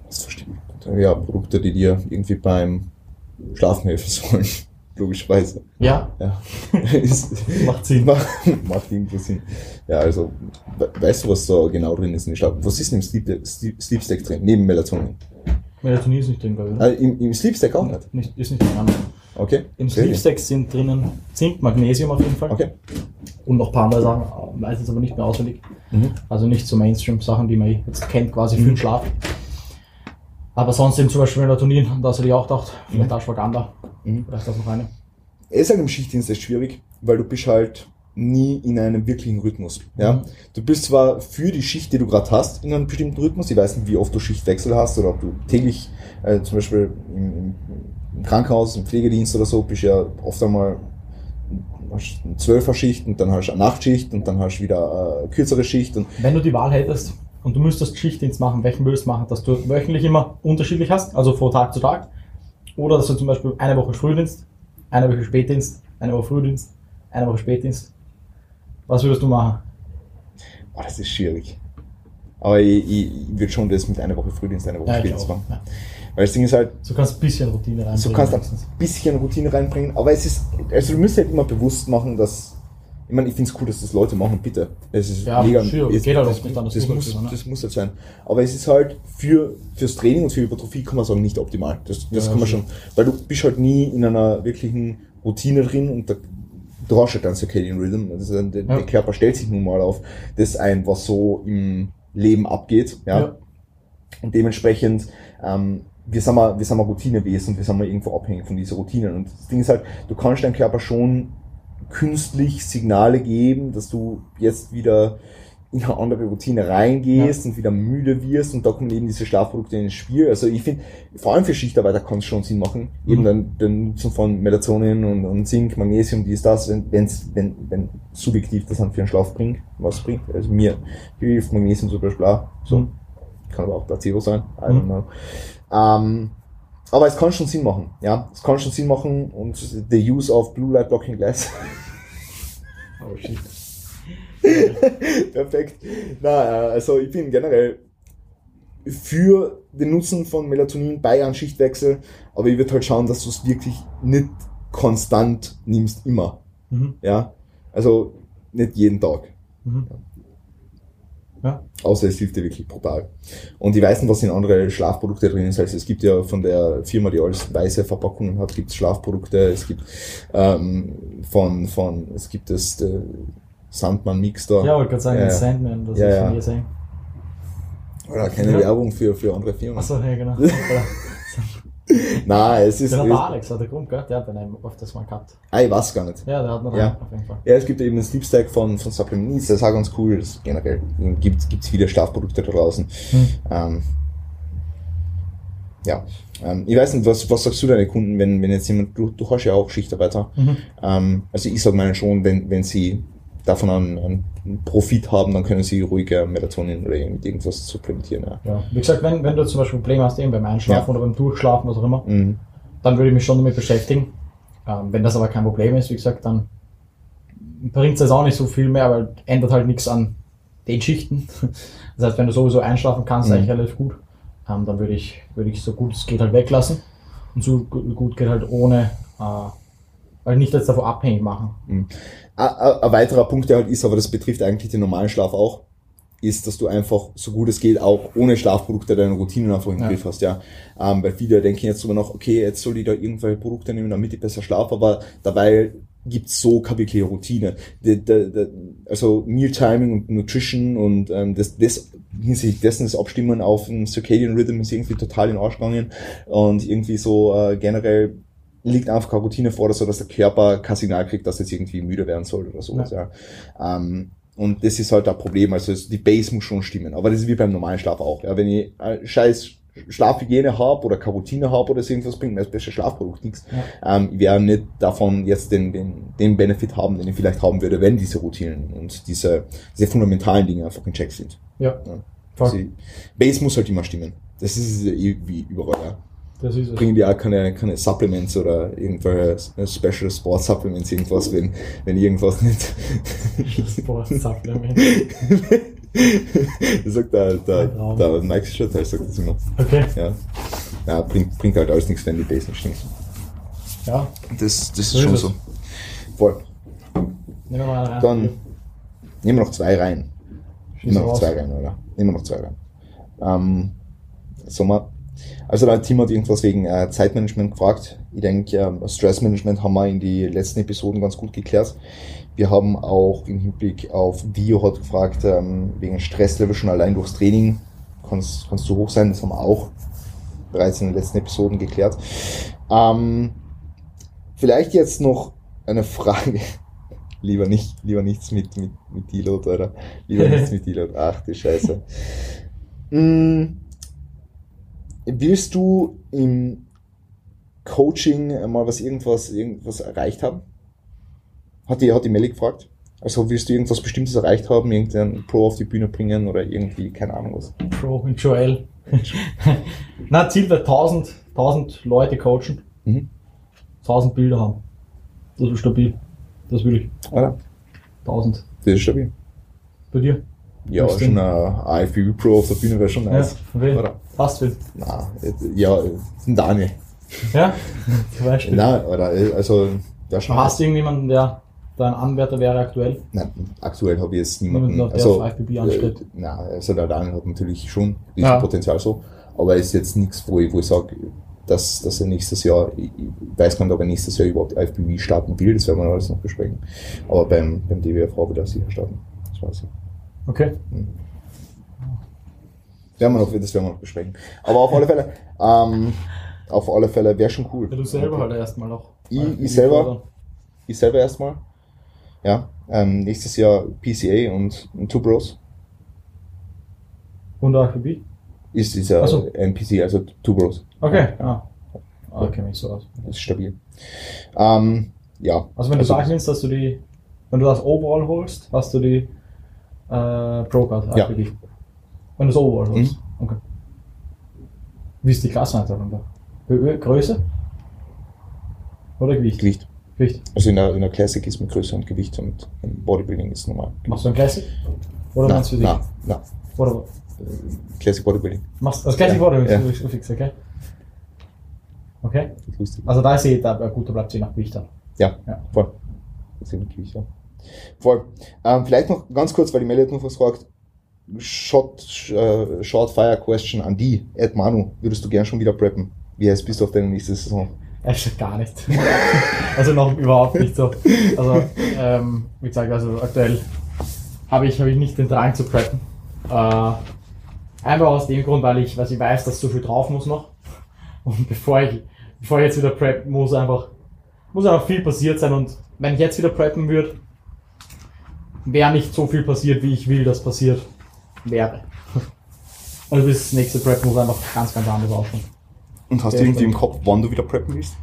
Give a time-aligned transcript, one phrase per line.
[0.08, 0.48] Das verstehe
[0.86, 1.00] ich.
[1.00, 2.92] Ja, Produkte, die dir irgendwie beim
[3.56, 4.46] Schlafen helfen sollen.
[4.98, 5.62] Logischerweise.
[5.80, 6.42] Ja, Ja.
[7.66, 8.06] Macht Sinn.
[8.06, 8.28] macht,
[8.68, 9.42] macht irgendwo Sinn.
[9.88, 10.32] Ja, also,
[10.78, 12.54] we- weißt du, was da genau drin ist in den Schlaf?
[12.62, 14.40] Was ist denn im Sleep, Sleep, Sleep Stack drin?
[14.44, 15.16] Neben Melatonin?
[15.82, 16.82] Melatonin ist nicht drin, glaube ich.
[16.82, 18.14] Ah, im, Im Sleep Stack auch nicht.
[18.14, 18.70] Nicht, ist nicht drin.
[19.36, 19.66] Okay.
[19.78, 20.16] Im Sleep.
[20.16, 22.52] Stack sind drinnen Zink, Magnesium auf jeden Fall.
[22.52, 22.70] Okay.
[23.46, 25.62] Und noch ein paar andere Sachen, meistens aber nicht mehr auswendig.
[25.92, 26.12] Mhm.
[26.30, 29.04] Also nicht so Mainstream-Sachen, die man jetzt kennt, quasi für den Schlaf.
[30.56, 34.26] Aber sonst eben zum Beispiel Melatonin, da hast du dir auch gedacht, vielleicht Ashwagandha, Mhm.
[34.28, 34.88] vielleicht das noch eine.
[35.50, 37.88] Es ist halt im Schichtdienst echt schwierig, weil du bist halt
[38.18, 39.82] nie in einem wirklichen Rhythmus.
[39.98, 40.14] Ja?
[40.14, 40.22] Mhm.
[40.54, 43.52] Du bist zwar für die Schicht, die du gerade hast, in einem bestimmten Rhythmus.
[43.52, 45.90] Ich weiß nicht, wie oft du Schichtwechsel hast oder ob du täglich,
[46.24, 47.56] äh, zum Beispiel im,
[48.16, 50.78] im, Krankenhaus, im Pflegedienst oder so, bist ja oft einmal
[51.92, 55.64] eine Zwölfer-Schicht und dann hast du eine Nachtschicht und dann hast du wieder eine kürzere
[55.66, 57.14] Schicht und Wenn du die Wahl hättest
[57.46, 61.16] und du müsstest Schichtdienst machen, welchen würdest du machen, dass du wöchentlich immer unterschiedlich hast,
[61.16, 62.10] also von Tag zu Tag,
[62.76, 64.48] oder dass du zum Beispiel eine Woche Frühdienst,
[64.90, 66.72] eine Woche Spätdienst, eine Woche Frühdienst,
[67.12, 67.94] eine Woche Spätdienst.
[68.88, 69.60] Was würdest du machen?
[70.74, 71.56] boah, das ist schwierig.
[72.40, 75.30] Aber ich, ich, ich würde schon das mit einer Woche Frühdienst, einer Woche ich Spätdienst
[75.30, 75.46] machen.
[75.48, 75.62] Ja.
[76.16, 77.98] Weil das Ding ist halt, So kannst du ein bisschen Routine reinbringen.
[77.98, 81.44] So kannst du ein bisschen Routine reinbringen, aber es ist, also du musst halt immer
[81.44, 82.55] bewusst machen, dass,
[83.08, 84.70] ich meine, ich finde es cool, dass das Leute machen, bitte.
[84.92, 87.24] Es ist Ja, mega, sure, es, geht das, oft nicht anders, das, muss halt sein,
[87.24, 87.30] ne?
[87.32, 87.90] das muss halt sein.
[88.26, 91.80] Aber es ist halt für, fürs Training und für Hypertrophie kann man sagen, nicht optimal.
[91.86, 92.64] Das, das Ja, kann man schon,
[92.96, 96.16] weil du bist halt nie in einer wirklichen Routine drin und da,
[96.96, 98.76] halt dann Circadian Rhythm, das ein- der, Ja.
[98.78, 100.02] der Körper stellt sich nun mal auf
[100.36, 103.20] das ein, was so im Leben abgeht, ja.
[103.20, 103.36] Ja.
[104.22, 105.08] Und dementsprechend,
[105.44, 108.56] ähm, wir sind mal, wir sind mal Routinewesen und wir sind mal irgendwo abhängig von
[108.56, 109.14] dieser Routine.
[109.14, 111.30] Und das Ding ist halt, du kannst deinem Körper schon
[111.90, 115.20] künstlich Signale geben, dass du jetzt wieder
[115.72, 119.76] in eine andere Routine reingehst und wieder müde wirst und da kommen eben diese Schlafprodukte
[119.76, 120.30] ins Spiel.
[120.30, 120.84] Also ich finde,
[121.18, 123.26] vor allem für Schichtarbeiter kann es schon Sinn machen, eben Mhm.
[123.26, 127.90] dann den Nutzen von Melatonin und, und Zink, Magnesium, dies, das, wenn, wenn's, wenn, wenn
[128.14, 130.22] subjektiv das dann für den Schlaf bringt, was bringt.
[130.34, 130.78] Also mir
[131.20, 132.48] hilft Magnesium zum Beispiel auch.
[132.64, 132.80] So.
[132.80, 132.88] Mhm.
[133.52, 134.44] Kann aber auch Placebo sein.
[134.62, 134.78] I Mhm.
[134.80, 135.04] don't know.
[135.74, 136.30] Ähm,
[136.92, 138.30] aber es kann schon Sinn machen, ja.
[138.34, 141.50] Es kann schon Sinn machen und the use of Blue Light Blocking Glass.
[143.02, 143.38] Oh shit.
[145.34, 145.76] Perfekt.
[146.22, 147.78] Na, äh, also ich bin generell
[148.88, 152.00] für den Nutzen von Melatonin bei einem Schichtwechsel,
[152.34, 154.30] aber ich würde halt schauen, dass du es wirklich nicht
[154.72, 156.42] konstant nimmst, immer.
[156.70, 156.96] Mhm.
[157.02, 157.34] Ja.
[157.72, 158.14] Also
[158.52, 159.24] nicht jeden Tag.
[159.64, 159.88] Mhm.
[159.90, 159.96] Ja.
[161.84, 163.10] Außer es hilft dir wirklich brutal.
[163.60, 165.60] Und ich weiß nicht, was in andere Schlafprodukte drin ist.
[165.60, 169.38] Also es gibt ja von der Firma, die alles weiße Verpackungen hat, gibt es Schlafprodukte.
[169.50, 169.82] Es gibt
[170.34, 173.00] ähm, von, von, es gibt das äh,
[173.70, 174.64] Sandmann Mix da.
[174.64, 175.32] Ja, wollte gerade sagen, Ja, ja.
[175.32, 176.28] Sandman, das Ja, ist ja.
[176.28, 176.66] von ESA.
[178.12, 178.60] Oder keine Ja.
[178.60, 179.78] Werbung für, für andere Firmen.
[179.80, 180.38] Achso, ja, genau.
[182.26, 182.96] Nein, es ist.
[182.98, 184.04] Hat der Alex, hat der Grund, gell?
[184.10, 185.38] Der hat den eben öfters mal gehabt.
[185.52, 186.26] ah, ich weiß gar nicht.
[186.26, 186.88] Ja, der hat noch Ja.
[186.88, 187.38] einen, auf jeden Fall.
[187.46, 189.92] Ja, es gibt eben den Sleep Stack von, von Supplement Needs, das ist auch ganz
[189.98, 190.18] cool.
[190.20, 190.82] Das generell
[191.20, 192.88] gibt es viele Schlafprodukte da draußen.
[193.12, 193.28] Hm.
[193.52, 193.84] Ähm,
[195.86, 196.04] ja,
[196.44, 199.12] ähm, ich weiß nicht, was, was sagst du deinen Kunden, wenn, wenn jetzt jemand, du,
[199.12, 200.32] du hast ja auch Schichtarbeiter.
[200.36, 200.58] Mhm.
[200.82, 203.04] Ähm, also ich sage meinen schon, wenn, wenn sie
[203.46, 203.98] davon einen,
[204.44, 208.24] einen Profit haben, dann können sie ruhiger Melatonin oder irgend- irgendwas supplementieren.
[208.26, 208.40] Ja.
[208.44, 208.64] Ja.
[208.72, 210.98] Wie gesagt, wenn, wenn du zum Beispiel Probleme hast, eben beim Einschlafen Ja.
[210.98, 212.38] oder beim Durchschlafen, was auch immer, Mhm.
[212.84, 214.14] dann würde ich mich schon damit beschäftigen.
[214.68, 216.48] Ähm, wenn das aber kein Problem ist, wie gesagt, dann
[217.72, 220.16] bringt es auch nicht so viel mehr, weil ändert halt nichts an
[220.68, 221.28] den Schichten.
[221.98, 223.36] Das heißt, wenn du sowieso einschlafen kannst, Mhm.
[223.36, 223.94] eigentlich relativ gut,
[224.50, 226.80] ähm, dann würde ich, würde ich so gut es geht halt weglassen.
[227.36, 229.24] Und so gu- gut geht halt ohne, äh,
[230.26, 231.52] weil nicht jetzt davon abhängig machen.
[231.68, 231.88] Ein
[232.38, 235.62] ein weiterer Punkt, der halt ist, aber das betrifft eigentlich den normalen Schlaf auch,
[236.22, 239.80] ist, dass du einfach so gut es geht auch ohne Schlafprodukte deine Routinen einfach im
[239.80, 239.88] Ja.
[239.88, 240.42] Griff hast, ja.
[240.78, 243.90] Ähm, weil viele denken jetzt sogar noch, okay, jetzt soll ich da irgendwelche Produkte nehmen,
[243.90, 245.72] damit ich besser schlafe, aber dabei
[246.06, 247.56] gibt's so keine Routine.
[247.84, 248.48] De, de, de,
[248.86, 253.88] also Meal Timing und Nutrition und ähm, das, das hinsichtlich dessen das Abstimmen auf den
[253.88, 255.92] Circadian Rhythm ist irgendwie total in Arsch gegangen
[256.28, 258.16] und irgendwie so äh, generell
[258.72, 261.82] liegt einfach keine Routine vor, so dass der Körper kein Signal kriegt, dass jetzt irgendwie
[261.82, 262.92] müde werden soll oder sowas.
[262.92, 263.10] Ja.
[263.60, 265.54] Ähm, und das ist halt ein Problem.
[265.54, 266.94] Also die Base muss schon stimmen.
[266.94, 268.24] Aber das ist wie beim normalen Schlaf auch.
[268.24, 269.52] Ja, wenn ich äh, scheiß
[269.90, 273.46] Schlafhygiene habe oder keine Routine habe oder so irgendwas bringt mir das beste Schlafprodukt nichts.
[273.52, 273.98] Ja.
[273.98, 277.62] Ähm, ich werde nicht davon jetzt den, den, den Benefit haben, den ich vielleicht haben
[277.62, 279.46] würde, wenn diese Routinen und diese,
[279.78, 281.38] diese fundamentalen Dinge einfach in Check sind.
[281.60, 281.82] Ja.
[281.86, 282.04] Ja.
[282.40, 282.58] Also,
[283.18, 284.14] Base muss halt immer stimmen.
[284.40, 285.86] Das ist wie überall.
[285.86, 285.98] Ja.
[286.42, 286.76] Ist.
[286.76, 291.52] Bringen die auch keine, keine Supplements oder irgendwelche Special Sport Supplements, irgendwas, wenn,
[291.86, 292.74] wenn irgendwas nicht.
[293.80, 294.78] Sport Supplement.
[296.84, 299.36] das sagt der, der, der Mike Schottel, sagt das immer.
[299.58, 299.86] Okay.
[299.96, 300.12] Ja.
[300.86, 302.76] Ja, bringt, bringt halt alles nichts, wenn die Base nicht stimmt.
[303.86, 304.08] Ja.
[304.38, 305.22] Das, das ist So ist schon es.
[305.22, 305.34] so.
[306.18, 306.44] Voll.
[306.94, 307.18] Nehmen
[307.50, 308.02] wir mal rein.
[308.02, 308.22] Dann
[309.24, 310.12] nehmen wir noch zwei rein.
[310.80, 311.20] Schieß Immer noch raus.
[311.20, 311.78] zwei rein, oder?
[311.98, 312.56] Immer noch zwei rein.
[313.22, 313.72] Ähm,
[314.48, 314.92] Sommer.
[315.48, 318.00] Also der Team hat irgendwas wegen äh, Zeitmanagement gefragt.
[318.14, 321.76] Ich denke, ähm, Stressmanagement haben wir in die letzten Episoden ganz gut geklärt.
[322.36, 327.14] Wir haben auch im Hinblick auf Dio hat gefragt, ähm, wegen Stresslevel schon allein durchs
[327.14, 327.60] Training
[328.08, 329.10] kannst, kannst du hoch sein.
[329.10, 329.72] Das haben wir auch
[330.52, 331.98] bereits in den letzten Episoden geklärt.
[332.70, 333.32] Ähm,
[334.36, 335.34] vielleicht jetzt noch
[335.66, 336.40] eine Frage.
[337.22, 339.74] Lieber nicht, lieber nichts mit, mit, mit Deload, oder?
[340.08, 340.94] Lieber nichts mit Deload.
[340.96, 341.82] Ach, die Scheiße.
[342.92, 343.65] Mm,
[345.06, 346.66] willst du im
[347.64, 350.42] Coaching mal was irgendwas, irgendwas erreicht haben?
[351.68, 352.70] Hat die, hat die Melly gefragt?
[353.02, 356.92] Also willst du irgendwas Bestimmtes erreicht haben, irgendeinen Pro auf die Bühne bringen oder irgendwie,
[356.92, 357.54] keine Ahnung was?
[357.82, 358.68] Pro und Joel.
[360.10, 363.10] Na, Ziel wäre 1000, 1000 Leute coachen, Mhm.
[363.82, 364.64] 1000 Bilder haben.
[365.38, 365.94] Das ist stabil.
[366.50, 367.12] Das will ich.
[367.12, 367.38] Oder?
[368.02, 368.44] 1000.
[368.64, 369.12] Das ist stabil.
[369.92, 370.22] Bei dir?
[370.70, 373.36] Ja, schon ein AFBU Pro auf der Bühne wäre schon nice.
[373.54, 374.56] Ja, Passt will.
[374.74, 375.08] Na,
[375.56, 375.78] ja,
[376.28, 376.72] ein Daniel.
[377.34, 377.54] Ja?
[378.18, 378.56] Zum Beispiel.
[378.56, 379.06] Nein, oder,
[379.36, 379.70] also,
[380.10, 380.36] der schon.
[380.36, 381.42] Hast du irgendjemanden, der
[381.78, 383.02] dein Anwärter wäre aktuell?
[383.12, 384.72] Nein, aktuell habe ich jetzt niemanden.
[384.72, 386.02] Niemanden, der also, auf IFBB anstrebt.
[386.02, 388.40] äh, nein, also der Daniel hat natürlich schon Ja.
[388.40, 389.04] Potenzial so,
[389.38, 390.96] aber ist jetzt nichts, wo ich, wo ich sage,
[391.48, 392.90] dass, dass er nächstes Jahr, ich
[393.38, 396.10] weiß gar nicht, ob er nächstes Jahr überhaupt IFBB starten will, das werden wir alles
[396.10, 396.60] noch besprechen.
[397.08, 398.98] Aber beim, beim DWFV wird er sicher starten.
[399.32, 399.70] Das weiß ich.
[400.28, 400.54] Okay.
[402.98, 404.14] Werden wir noch, das werden wir noch besprechen.
[404.44, 405.94] Aber auf alle Fälle, ähm,
[406.50, 407.68] auf alle Fälle wäre schon cool.
[407.70, 408.92] Ja, du selber halt erstmal noch.
[409.10, 409.84] Ich- ich selber?
[409.84, 410.02] fordern.
[410.68, 411.36] Ich selber erstmal.
[412.24, 415.38] Ja, ähm, nächstes Jahr PCA und, und Two Bros.
[417.40, 418.02] Und IFBB?
[418.54, 419.28] Ist, ist ja so.
[419.34, 420.66] NPC, also Two Bros.
[420.80, 421.10] Okay.
[421.20, 421.44] Ah.
[422.12, 422.88] Ah, kenne mich so aus.
[422.96, 423.54] Das ist stabil.
[424.38, 425.48] Ähm, ja.
[425.56, 426.80] Also wenn du sagen willst, dass du die,
[427.30, 428.96] wenn du das Overall holst, hast du die
[429.90, 431.10] äh, Pro-Card Ja.
[432.18, 432.98] Wenn du das Overall holst.
[433.20, 433.36] Okay.
[435.04, 436.02] Wie ist die Klasseneinteilung da?
[436.78, 437.22] Größe?
[439.00, 439.40] Oder Gewicht?
[439.40, 439.68] Gewicht.
[439.98, 440.22] Gewicht.
[440.36, 443.48] Also in der, in der Classic ist mit Größe und Gewicht und im Bodybuilding ist
[443.48, 443.72] normal.
[443.88, 444.44] Machst du ein Classic?
[445.14, 445.66] Oder Na, meinst du dich?
[445.66, 446.22] na, na.
[446.58, 446.84] Oder
[447.80, 448.42] Classic Bodybuilding.
[448.60, 449.62] machst das Classic Ja, ja.
[449.74, 450.32] so fix, okay?
[452.02, 452.32] Okay.
[452.60, 452.82] Ist.
[452.86, 454.66] Also da sehe ich da gut, da bleibt sie nach Gewicht dann.
[454.98, 455.42] Ja, Ja.
[455.52, 455.72] voll.
[456.40, 457.04] Das ist Gewicht, ja.
[457.80, 458.06] Voll.
[458.44, 460.46] Ähm, vielleicht noch ganz kurz, weil die Melly hat noch was gefragt.
[461.18, 464.06] Shot, äh, Short Fire Question an die.
[464.16, 465.92] Ed Manu, würdest du gern schon wieder preppen?
[466.18, 467.50] Wie heißt bist du auf deine nächste Saison?
[467.84, 468.54] Echt gar nicht.
[469.58, 470.72] also noch überhaupt nicht so.
[471.16, 471.44] Also,
[471.78, 473.40] ähm, wie gesagt, also aktuell
[474.32, 475.80] habe ich, habe ich nicht den Drang zu preppen.
[476.28, 476.72] Äh,
[477.64, 480.30] einfach aus dem Grund, weil ich, weil ich weiß, dass so viel drauf muss noch.
[481.04, 481.84] Und bevor ich,
[482.20, 483.68] bevor ich jetzt wieder preppen muss, einfach,
[484.34, 485.34] muss einfach viel passiert sein.
[485.34, 486.96] Und wenn ich jetzt wieder preppen würde,
[488.46, 490.62] wäre nicht so viel passiert, wie ich will, dass passiert
[491.26, 491.62] wäre.
[492.92, 495.24] Also bis das nächste Prep muss einfach ganz, ganz anders ausschauen.
[495.90, 496.54] Und hast du irgendwie im.
[496.54, 497.76] Kopf, wann du wieder preppen willst?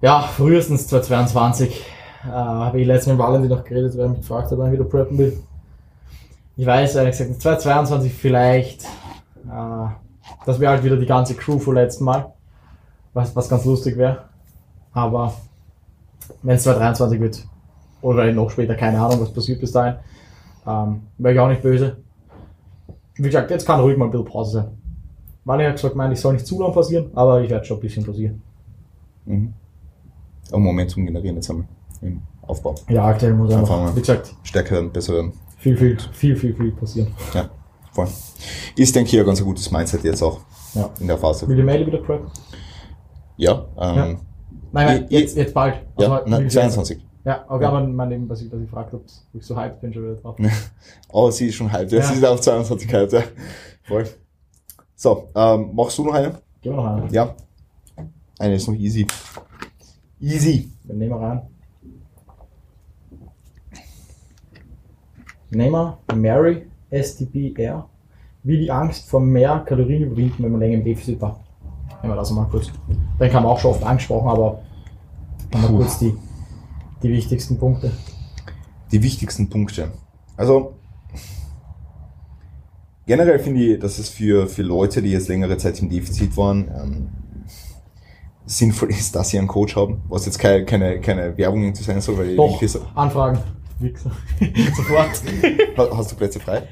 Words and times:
Ja, 0.00 0.22
frühestens 0.22 0.88
2022. 0.88 1.84
Äh, 2.24 2.28
habe 2.28 2.80
ich 2.80 2.86
letztens 2.86 3.16
mit 3.16 3.24
Valentin 3.24 3.50
noch 3.50 3.64
geredet, 3.64 3.96
weil 3.96 4.06
er 4.06 4.08
mich 4.08 4.18
gefragt 4.18 4.50
hat, 4.50 4.58
wann 4.58 4.66
ich 4.66 4.80
wieder 4.80 4.88
preppen 4.88 5.16
will. 5.16 5.38
Ich 6.56 6.66
weiß, 6.66 6.96
ehrlich 6.96 7.16
gesagt, 7.16 7.40
2022 7.40 8.12
vielleicht. 8.12 8.82
Äh, 8.82 9.88
das 10.44 10.58
wäre 10.58 10.72
halt 10.72 10.84
wieder 10.84 10.96
die 10.96 11.06
ganze 11.06 11.34
Crew 11.34 11.58
vom 11.58 11.74
letzten 11.74 12.04
Mal. 12.04 12.32
Was, 13.12 13.34
was 13.36 13.48
ganz 13.48 13.64
lustig 13.64 13.96
wäre. 13.96 14.24
Aber 14.92 15.34
wenn 16.42 16.56
es 16.56 16.64
2023 16.64 17.20
wird, 17.20 17.46
oder 18.00 18.30
noch 18.32 18.50
später, 18.50 18.74
keine 18.74 19.00
Ahnung, 19.00 19.20
was 19.20 19.32
passiert 19.32 19.60
bis 19.60 19.72
dahin, 19.72 19.96
ähm, 20.66 21.02
wäre 21.18 21.34
ich 21.34 21.40
auch 21.40 21.48
nicht 21.48 21.62
böse 21.62 21.96
wie 23.16 23.22
gesagt, 23.22 23.50
jetzt 23.50 23.66
kann 23.66 23.80
ruhig 23.80 23.96
mal 23.96 24.06
ein 24.06 24.10
bisschen 24.10 24.26
Pause 24.26 24.52
sein. 24.52 24.78
Weil 25.44 25.66
hat 25.66 25.74
gesagt 25.74 25.94
ich 26.12 26.20
soll 26.20 26.34
nicht 26.34 26.46
zu 26.46 26.60
lang 26.60 26.72
passieren, 26.72 27.10
aber 27.14 27.42
ich 27.42 27.50
werde 27.50 27.64
schon 27.64 27.76
ein 27.76 27.80
bisschen 27.80 28.04
passieren. 28.04 28.42
Mhm. 29.26 29.52
Einen 30.52 30.62
Moment 30.62 30.90
zum 30.90 31.04
Generieren 31.04 31.36
jetzt 31.36 31.50
einmal 31.50 31.66
im 32.00 32.22
Aufbau. 32.42 32.74
Ja, 32.88 33.06
aktuell 33.06 33.34
muss 33.34 33.52
einfach, 33.52 33.94
wie 33.94 34.00
gesagt, 34.00 34.34
stärker 34.42 34.72
werden, 34.72 34.92
besser 34.92 35.14
werden. 35.14 35.32
Viel, 35.58 35.76
viel, 35.76 35.98
viel, 36.12 36.36
viel, 36.36 36.54
viel 36.54 36.72
passieren. 36.72 37.14
Ja, 37.32 37.48
voll. 37.92 38.08
Ist, 38.76 38.94
denke 38.94 39.10
ich, 39.10 39.18
ein 39.18 39.26
ganz 39.26 39.42
gutes 39.42 39.70
Mindset 39.70 40.04
jetzt 40.04 40.22
auch 40.22 40.40
ja. 40.74 40.90
in 41.00 41.06
der 41.06 41.18
Phase. 41.18 41.48
Will 41.48 41.56
die 41.56 41.62
Mail 41.62 41.86
wieder 41.86 42.02
cracken? 42.02 42.30
Ja, 43.36 43.64
ähm, 43.78 43.96
ja. 43.96 44.04
Nein, 44.04 44.18
nein, 44.72 45.06
jetzt, 45.08 45.36
jetzt 45.36 45.54
bald. 45.54 45.82
Ja, 45.98 46.16
also, 46.16 46.28
nein, 46.28 46.50
22. 46.50 47.03
Ja, 47.24 47.44
aber 47.48 47.62
ja. 47.62 47.70
man, 47.70 47.94
man 47.94 48.12
eben, 48.12 48.28
was 48.28 48.42
ich, 48.42 48.52
was 48.52 48.60
ich 48.60 48.68
fragt, 48.68 48.92
ob 48.92 49.04
ich 49.32 49.46
so 49.46 49.56
hyped 49.56 49.80
bin 49.80 49.94
schon 49.94 50.04
wieder 50.04 50.16
drauf. 50.16 50.36
oh, 51.12 51.30
sie 51.30 51.48
ist 51.48 51.54
schon 51.54 51.72
hyped. 51.72 51.90
Ja. 51.92 52.02
Sie 52.02 52.14
ist 52.14 52.24
auf 52.24 52.40
22 52.40 52.92
hyped, 52.92 53.12
ja. 53.12 53.22
Voll. 53.82 54.06
So, 54.94 55.28
ähm, 55.34 55.70
machst 55.74 55.96
du 55.96 56.04
noch 56.04 56.12
eine? 56.12 56.34
Gehen 56.60 56.72
wir 56.72 56.76
noch 56.76 56.86
eine. 56.86 57.10
Ja. 57.10 57.34
Eine 58.38 58.54
ist 58.54 58.68
noch 58.68 58.74
easy. 58.74 59.06
Easy. 60.20 60.70
Dann 60.84 60.98
nehmen 60.98 61.12
wir 61.12 61.20
rein. 61.20 61.42
Nehmen 65.50 65.72
wir 65.72 65.98
Mary 66.14 66.66
STBR. 66.90 67.88
Wie 68.42 68.58
die 68.58 68.70
Angst 68.70 69.08
vor 69.08 69.20
mehr 69.20 69.60
Kalorien 69.60 70.02
überwinden, 70.02 70.42
wenn 70.42 70.52
man 70.52 70.60
länger 70.60 70.74
im 70.74 70.84
Defizit 70.84 71.20
war. 71.20 71.40
Nehmen 72.02 72.12
wir 72.12 72.16
das 72.16 72.30
mal 72.30 72.46
kurz. 72.50 72.70
Dann 73.18 73.30
kann 73.30 73.42
man 73.42 73.52
auch 73.52 73.58
schon 73.58 73.70
oft 73.70 73.82
angesprochen, 73.82 74.28
aber 74.28 74.62
mal 75.52 75.68
kurz 75.68 75.98
die 75.98 76.14
die 77.04 77.10
wichtigsten 77.10 77.58
Punkte. 77.58 77.92
Die 78.90 79.02
wichtigsten 79.02 79.48
Punkte. 79.48 79.92
Also, 80.36 80.74
generell 83.06 83.38
finde 83.38 83.62
ich, 83.62 83.78
dass 83.80 83.98
es 83.98 84.08
für, 84.08 84.46
für 84.46 84.62
Leute, 84.62 85.02
die 85.02 85.10
jetzt 85.10 85.28
längere 85.28 85.56
Zeit 85.56 85.80
im 85.80 85.88
Defizit 85.90 86.36
waren, 86.36 86.68
ähm, 86.76 87.08
sinnvoll 88.46 88.90
ist, 88.90 89.14
dass 89.16 89.30
sie 89.30 89.38
einen 89.38 89.48
Coach 89.48 89.76
haben, 89.76 90.02
was 90.08 90.26
jetzt 90.26 90.38
keine, 90.38 90.64
keine, 90.64 91.00
keine 91.00 91.36
Werbung 91.38 91.62
irgendwie 91.62 91.82
sein 91.82 92.00
soll, 92.00 92.18
weil 92.18 92.30
ich 92.30 92.36
Doch, 92.36 92.46
irgendwie 92.46 92.68
so, 92.68 92.80
Anfragen. 92.94 93.38
Wichser. 93.78 94.10
Sofort. 94.76 95.10
Ha- 95.78 95.96
hast 95.96 96.12
du 96.12 96.16
Plätze 96.16 96.38
frei? 96.40 96.62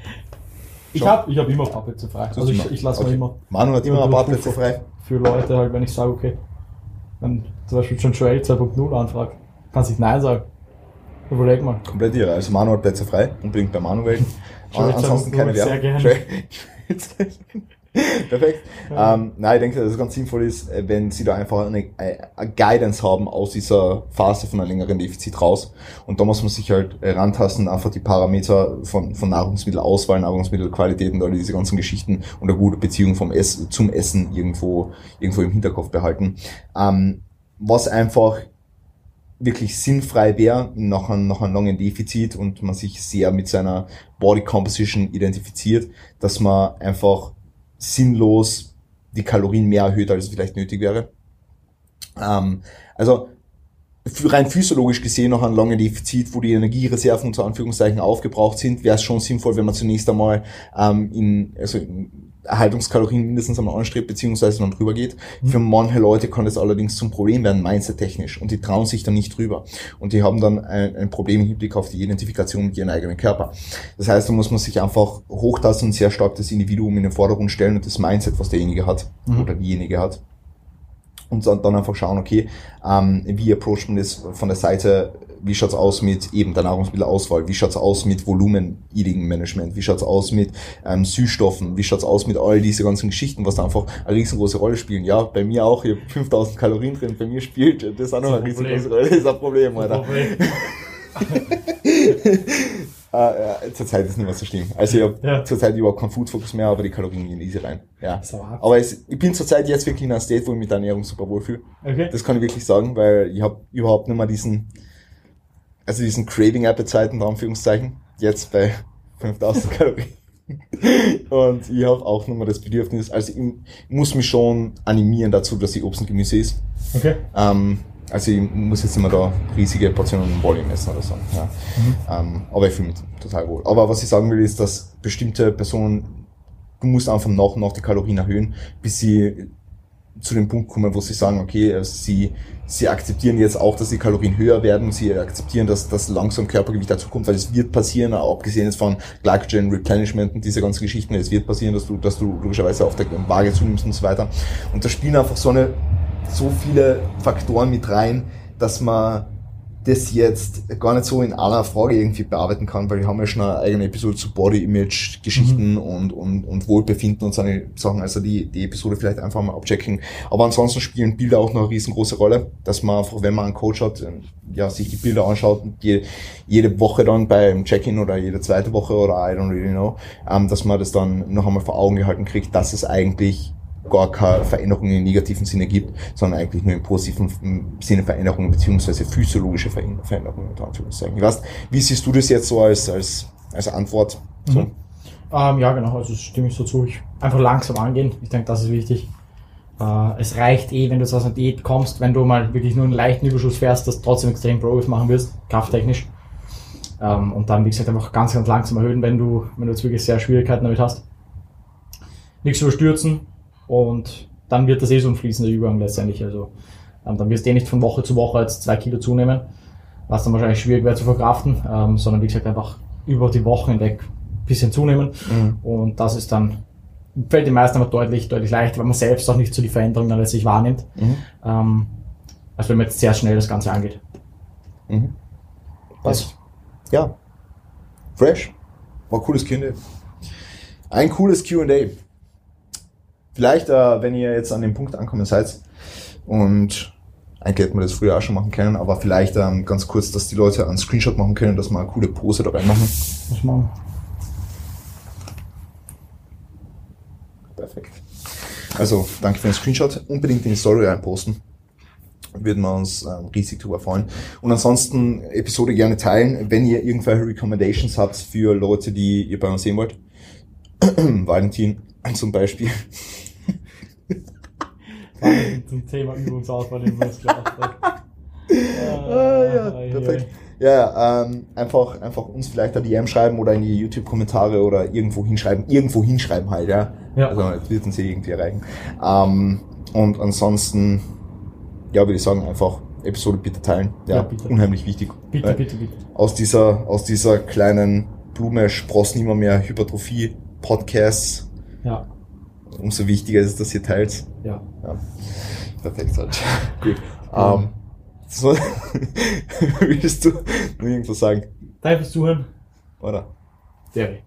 Ich 0.93 0.99
Schon. 0.99 1.09
habe 1.09 1.31
ich 1.31 1.37
hab 1.37 1.49
immer 1.49 1.65
Parkplätze 1.65 2.07
frei. 2.07 2.27
hast 2.27 2.37
Also 2.37 2.51
ich, 2.51 2.71
ich 2.71 2.81
lasse 2.83 3.01
Okay. 3.01 3.09
mir 3.09 3.15
immer 3.15 3.35
Manu 3.49 3.73
hat 3.73 3.85
immer 3.85 4.03
ein 4.05 4.09
paar 4.11 4.23
Plätze 4.25 4.51
frei. 4.51 4.81
für 5.03 5.17
Leute 5.17 5.57
halt, 5.57 5.73
wenn 5.73 5.83
ich 5.83 5.91
sage, 5.91 6.11
okay, 6.11 6.37
wenn 7.19 7.43
zum 7.67 7.79
Beispiel 7.79 7.99
schon 7.99 8.13
Joel 8.13 8.39
2.0 8.41 8.95
anfragt, 8.95 9.35
kannst 9.73 9.89
du 9.89 9.93
nicht 9.93 9.99
Nein 9.99 10.21
sagen. 10.21 10.43
Überleg 11.29 11.63
mal. 11.63 11.79
Komplett 11.87 12.15
irre. 12.15 12.33
Also 12.33 12.51
Manu 12.51 12.71
hat 12.73 12.81
Plätze 12.83 13.05
frei, 13.05 13.31
unbedingt 13.41 13.71
bei 13.71 13.79
Manu. 13.79 14.03
Joel 14.03 14.19
An- 14.75 14.93
Ansonsten 14.95 15.31
2.0 15.31 15.35
keine 15.37 15.53
sehr 15.53 15.81
Werbung. 15.83 16.11
Perfekt. 18.27 18.59
Ähm, 18.89 19.33
nein, 19.37 19.55
ich 19.55 19.59
denke, 19.61 19.79
dass 19.79 19.91
es 19.91 19.97
ganz 19.99 20.15
sinnvoll 20.15 20.43
ist, 20.45 20.67
äh, 20.71 20.83
wenn 20.87 21.11
Sie 21.11 21.23
da 21.23 21.35
einfach 21.35 21.67
eine, 21.67 21.91
eine 21.97 22.17
eine 22.35 22.51
Guidance 22.51 23.03
haben 23.03 23.27
aus 23.27 23.51
dieser 23.51 24.03
Phase 24.09 24.47
von 24.47 24.59
einem 24.59 24.69
längeren 24.69 24.97
Defizit 24.97 25.39
raus. 25.39 25.73
Und 26.07 26.19
da 26.19 26.25
muss 26.25 26.41
man 26.41 26.49
sich 26.49 26.71
halt 26.71 26.97
äh, 27.01 27.11
rantasten, 27.11 27.67
einfach 27.67 27.91
die 27.91 27.99
Parameter 27.99 28.79
von, 28.83 29.13
von 29.13 29.29
Nahrungsmittelauswahl, 29.29 30.19
Nahrungsmittelqualität 30.21 31.13
und 31.13 31.21
all 31.21 31.31
diese 31.31 31.53
ganzen 31.53 31.77
Geschichten 31.77 32.23
und 32.39 32.49
eine 32.49 32.57
gute 32.57 32.77
Beziehung 32.77 33.13
vom 33.13 33.31
Ess, 33.31 33.69
zum 33.69 33.91
Essen 33.91 34.33
irgendwo, 34.33 34.91
irgendwo 35.19 35.41
im 35.43 35.51
Hinterkopf 35.51 35.91
behalten. 35.91 36.37
Ähm, 36.75 37.21
was 37.59 37.87
einfach 37.87 38.37
wirklich 39.39 39.77
sinnfrei 39.77 40.37
wäre 40.37 40.71
nach 40.75 41.09
einem, 41.09 41.27
nach 41.27 41.41
einem 41.41 41.53
langen 41.53 41.77
Defizit 41.77 42.35
und 42.35 42.61
man 42.61 42.75
sich 42.75 43.01
sehr 43.01 43.31
mit 43.31 43.47
seiner 43.47 43.87
Body 44.19 44.41
Composition 44.41 45.11
identifiziert, 45.11 45.89
dass 46.19 46.39
man 46.39 46.75
einfach 46.79 47.33
sinnlos 47.77 48.75
die 49.11 49.23
Kalorien 49.23 49.67
mehr 49.67 49.83
erhöht, 49.83 50.09
als 50.09 50.25
es 50.25 50.29
vielleicht 50.31 50.55
nötig 50.55 50.79
wäre. 50.79 51.09
Ähm, 52.19 52.61
also 52.95 53.29
rein 54.25 54.49
physiologisch 54.49 55.01
gesehen 55.01 55.31
nach 55.31 55.41
einem 55.41 55.55
langen 55.55 55.77
Defizit, 55.77 56.33
wo 56.33 56.41
die 56.41 56.53
Energiereserven 56.53 57.27
unter 57.27 57.45
Anführungszeichen 57.45 57.99
aufgebraucht 57.99 58.57
sind, 58.57 58.83
wäre 58.83 58.95
es 58.95 59.03
schon 59.03 59.19
sinnvoll, 59.19 59.55
wenn 59.55 59.65
man 59.65 59.75
zunächst 59.75 60.09
einmal 60.09 60.43
ähm, 60.77 61.11
in, 61.13 61.53
also 61.59 61.77
in 61.77 62.22
Erhaltungskalorien 62.43 63.25
mindestens 63.25 63.57
einmal 63.59 63.77
anstrebt, 63.77 64.07
beziehungsweise 64.07 64.59
dann 64.59 64.71
drüber 64.71 64.93
geht. 64.93 65.15
Für 65.43 65.59
manche 65.59 65.99
Leute 65.99 66.27
kann 66.27 66.45
das 66.45 66.57
allerdings 66.57 66.95
zum 66.95 67.11
Problem 67.11 67.43
werden, 67.43 67.61
mindset-technisch, 67.61 68.41
und 68.41 68.51
die 68.51 68.59
trauen 68.59 68.85
sich 68.85 69.03
dann 69.03 69.13
nicht 69.13 69.37
drüber. 69.37 69.65
Und 69.99 70.13
die 70.13 70.23
haben 70.23 70.41
dann 70.41 70.59
ein, 70.59 70.95
ein 70.95 71.09
Problem 71.09 71.41
im 71.41 71.47
Hinblick 71.47 71.75
auf 71.75 71.89
die 71.89 72.01
Identifikation 72.01 72.65
mit 72.67 72.77
ihrem 72.77 72.89
eigenen 72.89 73.17
Körper. 73.17 73.51
Das 73.97 74.07
heißt, 74.07 74.29
da 74.29 74.33
muss 74.33 74.51
man 74.51 74.59
sich 74.59 74.81
einfach 74.81 75.21
hochtasten 75.29 75.87
und 75.89 75.93
sehr 75.93 76.11
stark 76.11 76.35
das 76.35 76.51
Individuum 76.51 76.97
in 76.97 77.03
den 77.03 77.11
Vordergrund 77.11 77.51
stellen 77.51 77.75
und 77.75 77.85
das 77.85 77.99
Mindset, 77.99 78.37
was 78.39 78.49
derjenige 78.49 78.85
hat, 78.85 79.09
Mhm. 79.25 79.41
oder 79.41 79.53
diejenige 79.53 79.99
hat 79.99 80.19
und 81.29 81.45
dann, 81.45 81.61
dann 81.61 81.75
einfach 81.75 81.95
schauen, 81.95 82.17
okay, 82.17 82.47
ähm, 82.85 83.23
wie 83.25 83.51
approacht 83.53 83.87
man 83.87 83.97
das 83.97 84.25
von 84.33 84.49
der 84.49 84.55
Seite, 84.55 85.13
wie 85.45 85.53
schaut's 85.55 85.73
aus 85.73 86.01
mit 86.01 86.33
eben 86.33 86.53
der 86.53 86.63
Nahrungsmittelauswahl, 86.63 87.47
wie 87.47 87.53
schaut's 87.53 87.75
aus 87.77 88.05
mit 88.05 88.25
Volumen-Eating-Management, 88.25 89.75
wie 89.75 89.81
schaut's 89.81 90.03
aus 90.03 90.31
mit 90.31 90.51
ähm, 90.85 91.05
Süßstoffen, 91.05 91.75
wie 91.77 91.83
schaut's 91.83 92.03
aus 92.03 92.27
mit 92.27 92.37
all 92.37 92.61
diese 92.61 92.83
ganzen 92.83 93.09
Geschichten, 93.09 93.45
was 93.45 93.55
da 93.55 93.65
einfach 93.65 93.85
eine 94.05 94.15
riesengroße 94.17 94.57
Rolle 94.57 94.77
spielen. 94.77 95.03
Ja, 95.03 95.23
bei 95.23 95.43
mir 95.43 95.65
auch, 95.65 95.83
ich 95.85 95.91
hab 95.99 96.11
5000 96.11 96.57
Kalorien 96.57 96.95
drin, 96.95 97.15
bei 97.17 97.25
mir 97.25 97.41
spielt 97.41 97.99
das 97.99 98.13
auch 98.13 98.21
noch 98.21 98.29
eine 98.33 98.37
ein 98.37 98.43
riesengroße 98.43 98.89
Rolle, 98.89 99.09
das 99.09 99.17
ist 99.19 99.27
ein 99.27 99.39
Problem, 99.39 99.77
Alter. 99.77 100.05
Äh, 100.09 100.37
ja, 103.13 103.55
zurzeit 103.73 104.05
ist 104.07 104.17
nicht 104.17 104.25
mehr 104.25 104.33
so 104.33 104.45
schlimm. 104.45 104.67
Also 104.75 104.97
ich 104.97 105.03
habe 105.03 105.19
Ja. 105.23 105.43
zurzeit 105.45 105.75
überhaupt 105.75 105.99
keinen 105.99 106.09
Food-Fokus 106.09 106.53
mehr, 106.53 106.67
aber 106.67 106.83
die 106.83 106.89
Kalorien 106.89 107.27
gehen 107.27 107.41
easy 107.41 107.59
rein. 107.59 107.81
Ja. 108.01 108.21
Aber 108.61 108.77
es, 108.77 109.05
ich 109.07 109.19
bin 109.19 109.33
zurzeit 109.33 109.67
jetzt 109.69 109.85
wirklich 109.85 110.03
in 110.03 110.11
einem 110.11 110.21
State, 110.21 110.45
wo 110.47 110.53
ich 110.53 110.57
mit 110.59 110.69
der 110.71 110.77
Ernährung 110.77 111.03
super 111.03 111.27
wohl 111.29 111.41
fühle. 111.41 111.59
Okay. 111.83 112.09
Das 112.11 112.23
kann 112.23 112.37
ich 112.37 112.41
wirklich 112.41 112.65
sagen, 112.65 112.95
weil 112.95 113.31
ich 113.33 113.41
habe 113.41 113.61
überhaupt 113.71 114.07
nicht 114.07 114.17
mehr 114.17 114.25
diesen, 114.27 114.69
also 115.85 116.03
diesen 116.03 116.25
Craving-Appetite 116.25 117.09
in 117.11 117.21
Anführungszeichen, 117.21 117.97
jetzt 118.19 118.51
bei 118.51 118.73
5000 119.19 119.71
Kalorien. 119.71 120.07
Und 121.29 121.69
ich 121.69 121.85
habe 121.85 122.05
auch 122.05 122.27
nochmal 122.27 122.47
das 122.47 122.59
Bedürfnis, 122.59 123.09
also 123.09 123.31
ich 123.31 123.53
muss 123.87 124.13
mich 124.13 124.27
schon 124.27 124.73
animieren 124.83 125.31
dazu, 125.31 125.55
dass 125.55 125.75
ich 125.75 125.83
Obst 125.83 126.01
und 126.01 126.07
Gemüse 126.07 126.37
ist. 126.37 126.61
Okay. 126.93 127.15
Ähm, 127.35 127.79
also 128.11 128.31
ich 128.31 128.41
muss 128.41 128.83
jetzt 128.83 128.97
immer 128.97 129.09
da 129.09 129.31
riesige 129.55 129.89
Portionen 129.89 130.43
Volume 130.43 130.73
essen 130.73 130.91
oder 130.91 131.01
so. 131.01 131.15
Ja. 131.33 131.49
Ähm, 132.19 132.43
aber 132.51 132.67
ich 132.67 132.73
fühle 132.73 132.89
mich 132.89 132.97
total 133.19 133.47
wohl. 133.47 133.61
Aber 133.65 133.87
was 133.87 134.03
ich 134.03 134.09
sagen 134.09 134.29
will, 134.29 134.39
ist, 134.39 134.59
dass 134.59 134.95
bestimmte 135.01 135.51
Personen, 135.51 136.25
du 136.81 136.87
musst 136.87 137.07
einfach 137.07 137.29
nach 137.29 137.55
und 137.55 137.61
nach 137.61 137.71
die 137.71 137.81
Kalorien 137.81 138.17
erhöhen, 138.17 138.53
bis 138.81 138.99
sie 138.99 139.47
zu 140.19 140.35
dem 140.35 140.47
Punkt 140.47 140.69
kommen, 140.69 140.93
wo 140.93 141.01
sie 141.01 141.13
sagen, 141.13 141.39
okay, 141.39 141.71
äh, 141.71 141.83
sie, 141.83 142.31
sie 142.65 142.87
akzeptieren 142.87 143.37
jetzt 143.37 143.59
auch, 143.59 143.75
dass 143.75 143.89
die 143.89 143.97
Kalorien 143.97 144.37
höher 144.37 144.61
werden, 144.63 144.91
sie 144.91 145.13
akzeptieren, 145.13 145.67
dass 145.67 145.89
das 145.89 146.07
langsam 146.07 146.47
Körpergewicht 146.47 146.89
dazu 146.89 147.09
kommt, 147.09 147.27
weil 147.27 147.35
es 147.35 147.53
wird 147.53 147.71
passieren, 147.71 148.13
abgesehen 148.13 148.65
jetzt 148.65 148.77
von 148.77 148.97
Glycogen 149.23 149.71
Replenishment 149.71 150.35
und 150.35 150.45
diese 150.45 150.61
ganzen 150.61 150.81
Geschichten, 150.81 151.15
es 151.15 151.31
wird 151.31 151.47
passieren, 151.47 151.73
dass 151.73 151.87
du, 151.87 151.97
dass 151.97 152.17
du 152.17 152.39
logischerweise 152.41 152.85
auf 152.85 152.95
der 152.95 153.07
Waage 153.27 153.53
zunimmst 153.53 153.85
und 153.85 153.93
so 153.93 154.03
weiter. 154.03 154.29
Und 154.73 154.85
da 154.85 154.89
spielen 154.89 155.15
einfach 155.15 155.37
so 155.37 155.49
eine, 155.49 155.73
so 156.31 156.51
viele 156.63 157.01
Faktoren 157.19 157.69
mit 157.69 157.89
rein, 157.89 158.23
dass 158.59 158.81
man 158.81 159.25
das 159.83 160.13
jetzt 160.13 160.79
gar 160.79 160.93
nicht 160.93 161.05
so 161.05 161.21
in 161.21 161.33
einer 161.33 161.63
Frage 161.63 161.97
irgendwie 161.97 162.23
bearbeiten 162.23 162.65
kann, 162.65 162.89
weil 162.89 162.99
wir 162.99 163.07
haben 163.07 163.19
ja 163.19 163.25
schon 163.25 163.41
eine 163.41 163.59
eigene 163.59 163.85
Episode 163.85 164.15
zu 164.15 164.33
Body 164.33 164.63
Image 164.63 165.21
Geschichten 165.23 165.77
und, 165.77 166.13
und, 166.13 166.45
und 166.45 166.67
Wohlbefinden 166.67 167.25
und 167.25 167.33
so 167.33 167.41
eine 167.41 167.67
Sachen, 167.75 168.01
also 168.01 168.19
die, 168.19 168.45
die 168.45 168.63
Episode 168.63 168.95
vielleicht 168.95 169.19
einfach 169.19 169.41
mal 169.41 169.55
abchecken. 169.55 170.01
Aber 170.29 170.45
ansonsten 170.45 170.79
spielen 170.79 171.17
Bilder 171.17 171.39
auch 171.39 171.53
noch 171.53 171.61
eine 171.61 171.69
riesengroße 171.69 172.15
Rolle, 172.15 172.51
dass 172.63 172.83
man 172.83 172.99
einfach, 172.99 173.21
wenn 173.21 173.33
man 173.33 173.45
einen 173.45 173.53
Coach 173.53 173.81
hat, 173.81 174.05
ja, 174.53 174.69
sich 174.69 174.89
die 174.89 174.95
Bilder 174.95 175.25
anschaut 175.27 175.63
und 175.63 175.83
jede, 175.83 176.05
jede 176.47 176.79
Woche 176.79 177.03
dann 177.03 177.27
beim 177.27 177.65
Check-in 177.65 177.99
oder 177.99 178.17
jede 178.17 178.39
zweite 178.39 178.71
Woche 178.71 178.93
oder 178.93 179.13
I 179.13 179.37
don't 179.37 179.49
really 179.49 179.71
know, 179.71 179.97
ähm, 180.29 180.47
dass 180.47 180.63
man 180.65 180.79
das 180.79 180.91
dann 180.91 181.33
noch 181.33 181.45
einmal 181.45 181.63
vor 181.63 181.77
Augen 181.77 181.95
gehalten 181.95 182.25
kriegt, 182.25 182.55
dass 182.55 182.73
es 182.73 182.85
eigentlich 182.85 183.53
gar 183.93 184.11
keine 184.11 184.43
Veränderungen 184.43 184.91
im 184.91 185.03
negativen 185.03 185.45
Sinne 185.45 185.67
gibt, 185.67 185.95
sondern 186.15 186.39
eigentlich 186.39 186.63
nur 186.63 186.73
im 186.73 186.81
positiven 186.81 187.77
Sinne 187.79 188.03
Veränderungen 188.03 188.49
beziehungsweise 188.49 189.05
physiologische 189.05 189.69
Veränder- 189.69 190.03
Veränderungen 190.03 190.49
unter 190.49 190.65
Anführungszeichen. 190.65 191.15
Ich 191.15 191.23
wie 191.69 191.79
siehst 191.79 192.05
du 192.05 192.11
das 192.11 192.27
jetzt 192.29 192.47
so 192.47 192.61
als, 192.61 192.89
als, 192.89 193.27
als 193.53 193.67
Antwort? 193.67 194.19
So? 194.47 194.61
Mhm. 194.61 194.71
Ähm, 195.31 195.59
ja, 195.59 195.73
genau, 195.73 195.97
also 195.97 196.15
stimme 196.15 196.47
ich 196.47 196.55
so 196.55 196.63
zu. 196.63 196.85
Ich 196.85 197.01
einfach 197.19 197.39
langsam 197.39 197.77
angehen. 197.77 198.13
Ich 198.23 198.29
denke, 198.29 198.47
das 198.47 198.63
ist 198.63 198.71
wichtig. 198.71 199.07
Äh, 199.79 200.19
es 200.19 200.37
reicht 200.37 200.73
eh, 200.73 200.89
wenn 200.89 200.97
du 200.97 201.05
aus 201.05 201.13
einer 201.13 201.33
Diät 201.33 201.61
kommst, 201.61 201.99
wenn 201.99 202.13
du 202.13 202.25
mal 202.25 202.51
wirklich 202.51 202.75
nur 202.75 202.85
einen 202.85 202.93
leichten 202.93 203.27
Überschuss 203.27 203.57
fährst, 203.57 203.87
dass 203.87 203.97
du 203.97 204.03
trotzdem 204.03 204.31
extrem 204.31 204.59
Progress 204.59 204.87
machen 204.87 205.07
wirst, 205.07 205.35
krafttechnisch. 205.49 206.07
Ähm, 206.99 207.31
und 207.31 207.47
dann, 207.47 207.63
wie 207.63 207.69
gesagt, 207.69 207.89
einfach 207.89 208.11
ganz, 208.11 208.33
ganz 208.33 208.47
langsam 208.47 208.77
erhöhen, 208.77 209.03
wenn 209.03 209.19
du, 209.19 209.45
wenn 209.57 209.67
du 209.67 209.71
jetzt 209.73 209.83
wirklich 209.83 210.03
sehr 210.03 210.19
Schwierigkeiten 210.19 210.63
damit 210.63 210.79
hast. 210.79 211.03
Nichts 212.43 212.61
überstürzen 212.61 213.21
und 213.73 214.29
dann 214.49 214.67
wird 214.67 214.83
das 214.83 214.91
eh 214.91 214.99
so 214.99 215.09
ein 215.09 215.15
fließender 215.15 215.51
Übergang 215.51 215.79
letztendlich. 215.79 216.23
Also 216.23 216.51
ähm, 217.07 217.17
dann 217.17 217.29
wirst 217.31 217.45
du 217.45 217.49
eh 217.49 217.53
nicht 217.53 217.67
von 217.67 217.81
Woche 217.81 218.03
zu 218.03 218.15
Woche 218.15 218.41
jetzt 218.41 218.61
zwei 218.63 218.75
Kilo 218.77 218.99
zunehmen, 218.99 219.41
was 220.07 220.23
dann 220.23 220.33
wahrscheinlich 220.33 220.59
schwierig 220.59 220.83
wäre 220.83 220.95
zu 220.95 221.05
verkraften, 221.05 221.63
ähm, 221.67 221.97
sondern 221.97 222.21
wie 222.21 222.27
gesagt 222.27 222.45
einfach 222.45 222.77
über 223.07 223.31
die 223.31 223.43
Woche 223.43 223.71
hinweg 223.71 224.03
ein 224.03 224.45
bisschen 224.45 224.71
zunehmen. 224.71 225.11
Mhm. 225.31 225.57
Und 225.63 225.99
das 225.99 226.15
ist 226.15 226.31
dann, 226.31 226.59
fällt 227.29 227.47
den 227.47 227.53
meisten 227.55 227.77
aber 227.79 227.89
deutlich, 227.89 228.27
deutlich 228.29 228.51
leichter, 228.51 228.77
weil 228.77 228.85
man 228.85 228.93
selbst 228.93 229.27
auch 229.29 229.37
nicht 229.37 229.53
so 229.55 229.61
die 229.63 229.69
Veränderungen 229.69 230.09
dann 230.09 230.19
letztlich 230.19 230.45
wahrnimmt, 230.45 230.85
Mhm. 230.95 231.17
ähm, 231.43 231.85
als 232.55 232.69
wenn 232.69 232.77
man 232.77 232.85
jetzt 232.85 232.99
sehr 232.99 233.13
schnell 233.15 233.35
das 233.35 233.47
Ganze 233.47 233.71
angeht. 233.71 233.99
Mhm. 234.87 235.15
Passt. 236.03 236.35
Ja. 236.91 237.15
Fresh. 238.15 238.53
War 239.09 239.21
cooles 239.21 239.47
Q&A. 239.47 239.73
Ein 240.91 241.09
cooles 241.09 241.43
Q&A. 241.47 241.87
Vielleicht, 243.33 243.69
äh, 243.69 244.01
wenn 244.01 244.15
ihr 244.15 244.33
jetzt 244.33 244.51
an 244.51 244.61
dem 244.61 244.73
Punkt 244.73 244.95
ankommen 244.95 245.25
seid 245.25 245.59
und 246.25 246.93
Eigentlich 247.43 247.67
hätten 247.67 247.77
wir 247.77 247.81
das 247.81 247.91
früher 247.91 248.17
auch 248.17 248.21
schon 248.21 248.35
machen 248.35 248.51
können, 248.51 248.77
aber 248.77 248.95
vielleicht 248.95 249.35
ähm, 249.35 249.65
ganz 249.65 249.85
kurz, 249.85 250.11
dass 250.11 250.29
die 250.29 250.35
Leute 250.35 250.65
einen 250.65 250.77
Screenshot 250.77 251.17
machen 251.17 251.35
können, 251.35 251.57
dass 251.57 251.69
wir 251.69 251.79
eine 251.79 251.89
coole 251.89 252.07
Pose 252.07 252.41
da 252.41 252.51
reinmachen. 252.51 252.81
Was 252.81 253.43
machen? 253.43 253.69
Perfekt. 257.57 257.91
Also, 258.77 259.05
danke 259.21 259.39
für 259.39 259.49
den 259.49 259.53
Screenshot. 259.53 260.05
Unbedingt 260.07 260.45
in 260.45 260.51
die 260.51 260.57
Story 260.57 260.85
reinposten. 260.85 261.41
Würden 262.33 262.61
wir 262.61 262.73
uns 262.73 263.03
ähm, 263.03 263.27
riesig 263.35 263.59
drüber 263.59 263.81
freuen. 263.81 264.05
Und 264.39 264.51
ansonsten 264.51 265.21
Episode 265.25 265.75
gerne 265.75 265.97
teilen, 265.97 266.49
wenn 266.49 266.65
ihr 266.65 266.81
irgendwelche 266.81 267.27
Recommendations 267.27 267.97
habt 267.97 268.15
für 268.15 268.55
Leute, 268.55 268.93
die 268.93 269.23
ihr 269.23 269.39
bei 269.39 269.49
uns 269.49 269.63
sehen 269.63 269.75
wollt. 269.75 269.99
Valentin 270.79 271.81
zum 272.13 272.31
Beispiel. 272.31 272.69
Zum 275.67 275.85
Thema 275.87 276.15
Übungsauswahl 276.15 276.83
in 276.87 276.97
Muskeln. 276.97 277.35
Ah, 279.09 279.43
ja, 279.55 279.69
perfekt. 279.91 280.27
Ja, 280.59 281.23
ähm, 281.23 281.47
einfach, 281.55 281.99
einfach 282.01 282.25
uns 282.27 282.47
vielleicht 282.47 282.77
eine 282.77 282.85
DM 282.87 283.07
schreiben 283.07 283.39
oder 283.39 283.53
in 283.53 283.63
die 283.63 283.75
YouTube-Kommentare 283.79 284.61
oder 284.61 284.93
irgendwo 284.93 285.25
hinschreiben. 285.25 285.65
Irgendwo 285.67 286.03
hinschreiben 286.03 286.49
halt, 286.51 286.69
ja. 286.69 286.93
Ja. 287.15 287.29
Also, 287.29 287.41
jetzt 287.51 287.69
wird 287.69 287.85
uns 287.85 287.95
hier 287.95 288.05
irgendwie 288.05 288.31
erreichen. 288.31 288.61
Ähm, 289.03 289.61
und 289.93 290.19
ansonsten, 290.19 291.01
ja, 291.91 292.01
würde 292.03 292.13
ich 292.15 292.23
sagen, 292.23 292.47
einfach 292.47 292.79
Episode 293.03 293.37
bitte 293.39 293.61
teilen. 293.61 293.93
Ja, 294.07 294.17
Ja, 294.17 294.21
bitte. 294.21 294.47
unheimlich 294.47 294.85
wichtig. 294.85 295.09
Bitte, 295.31 295.53
bitte, 295.53 295.75
bitte. 295.75 295.93
Aus 296.13 296.33
dieser, 296.35 296.87
aus 296.87 297.03
dieser 297.03 297.39
kleinen 297.39 298.07
Blume 298.33 298.69
sprossen 298.69 299.21
immer 299.21 299.35
mehr 299.35 299.67
Hypertrophie-Podcasts. 299.67 301.49
Ja, 301.83 302.05
Umso 302.79 303.07
wichtiger 303.07 303.41
ist 303.41 303.47
es, 303.47 303.55
dass 303.57 303.73
ihr 303.73 303.83
teilt. 303.83 304.25
ja. 304.43 304.61
Ja, 304.83 304.97
perfekt 305.81 306.17
halt. 306.17 306.37
Gut. 306.81 306.95
Ähm, 307.35 307.69
so, 308.27 308.55
willst 309.79 310.23
du 310.23 310.29
nur 310.79 310.87
irgendwas 310.87 311.17
sagen? 311.17 311.45
Danke 311.81 311.97
fürs 312.03 312.11
Zuhören. 312.11 312.45
Oder? 312.99 313.25
Derry. 313.95 314.21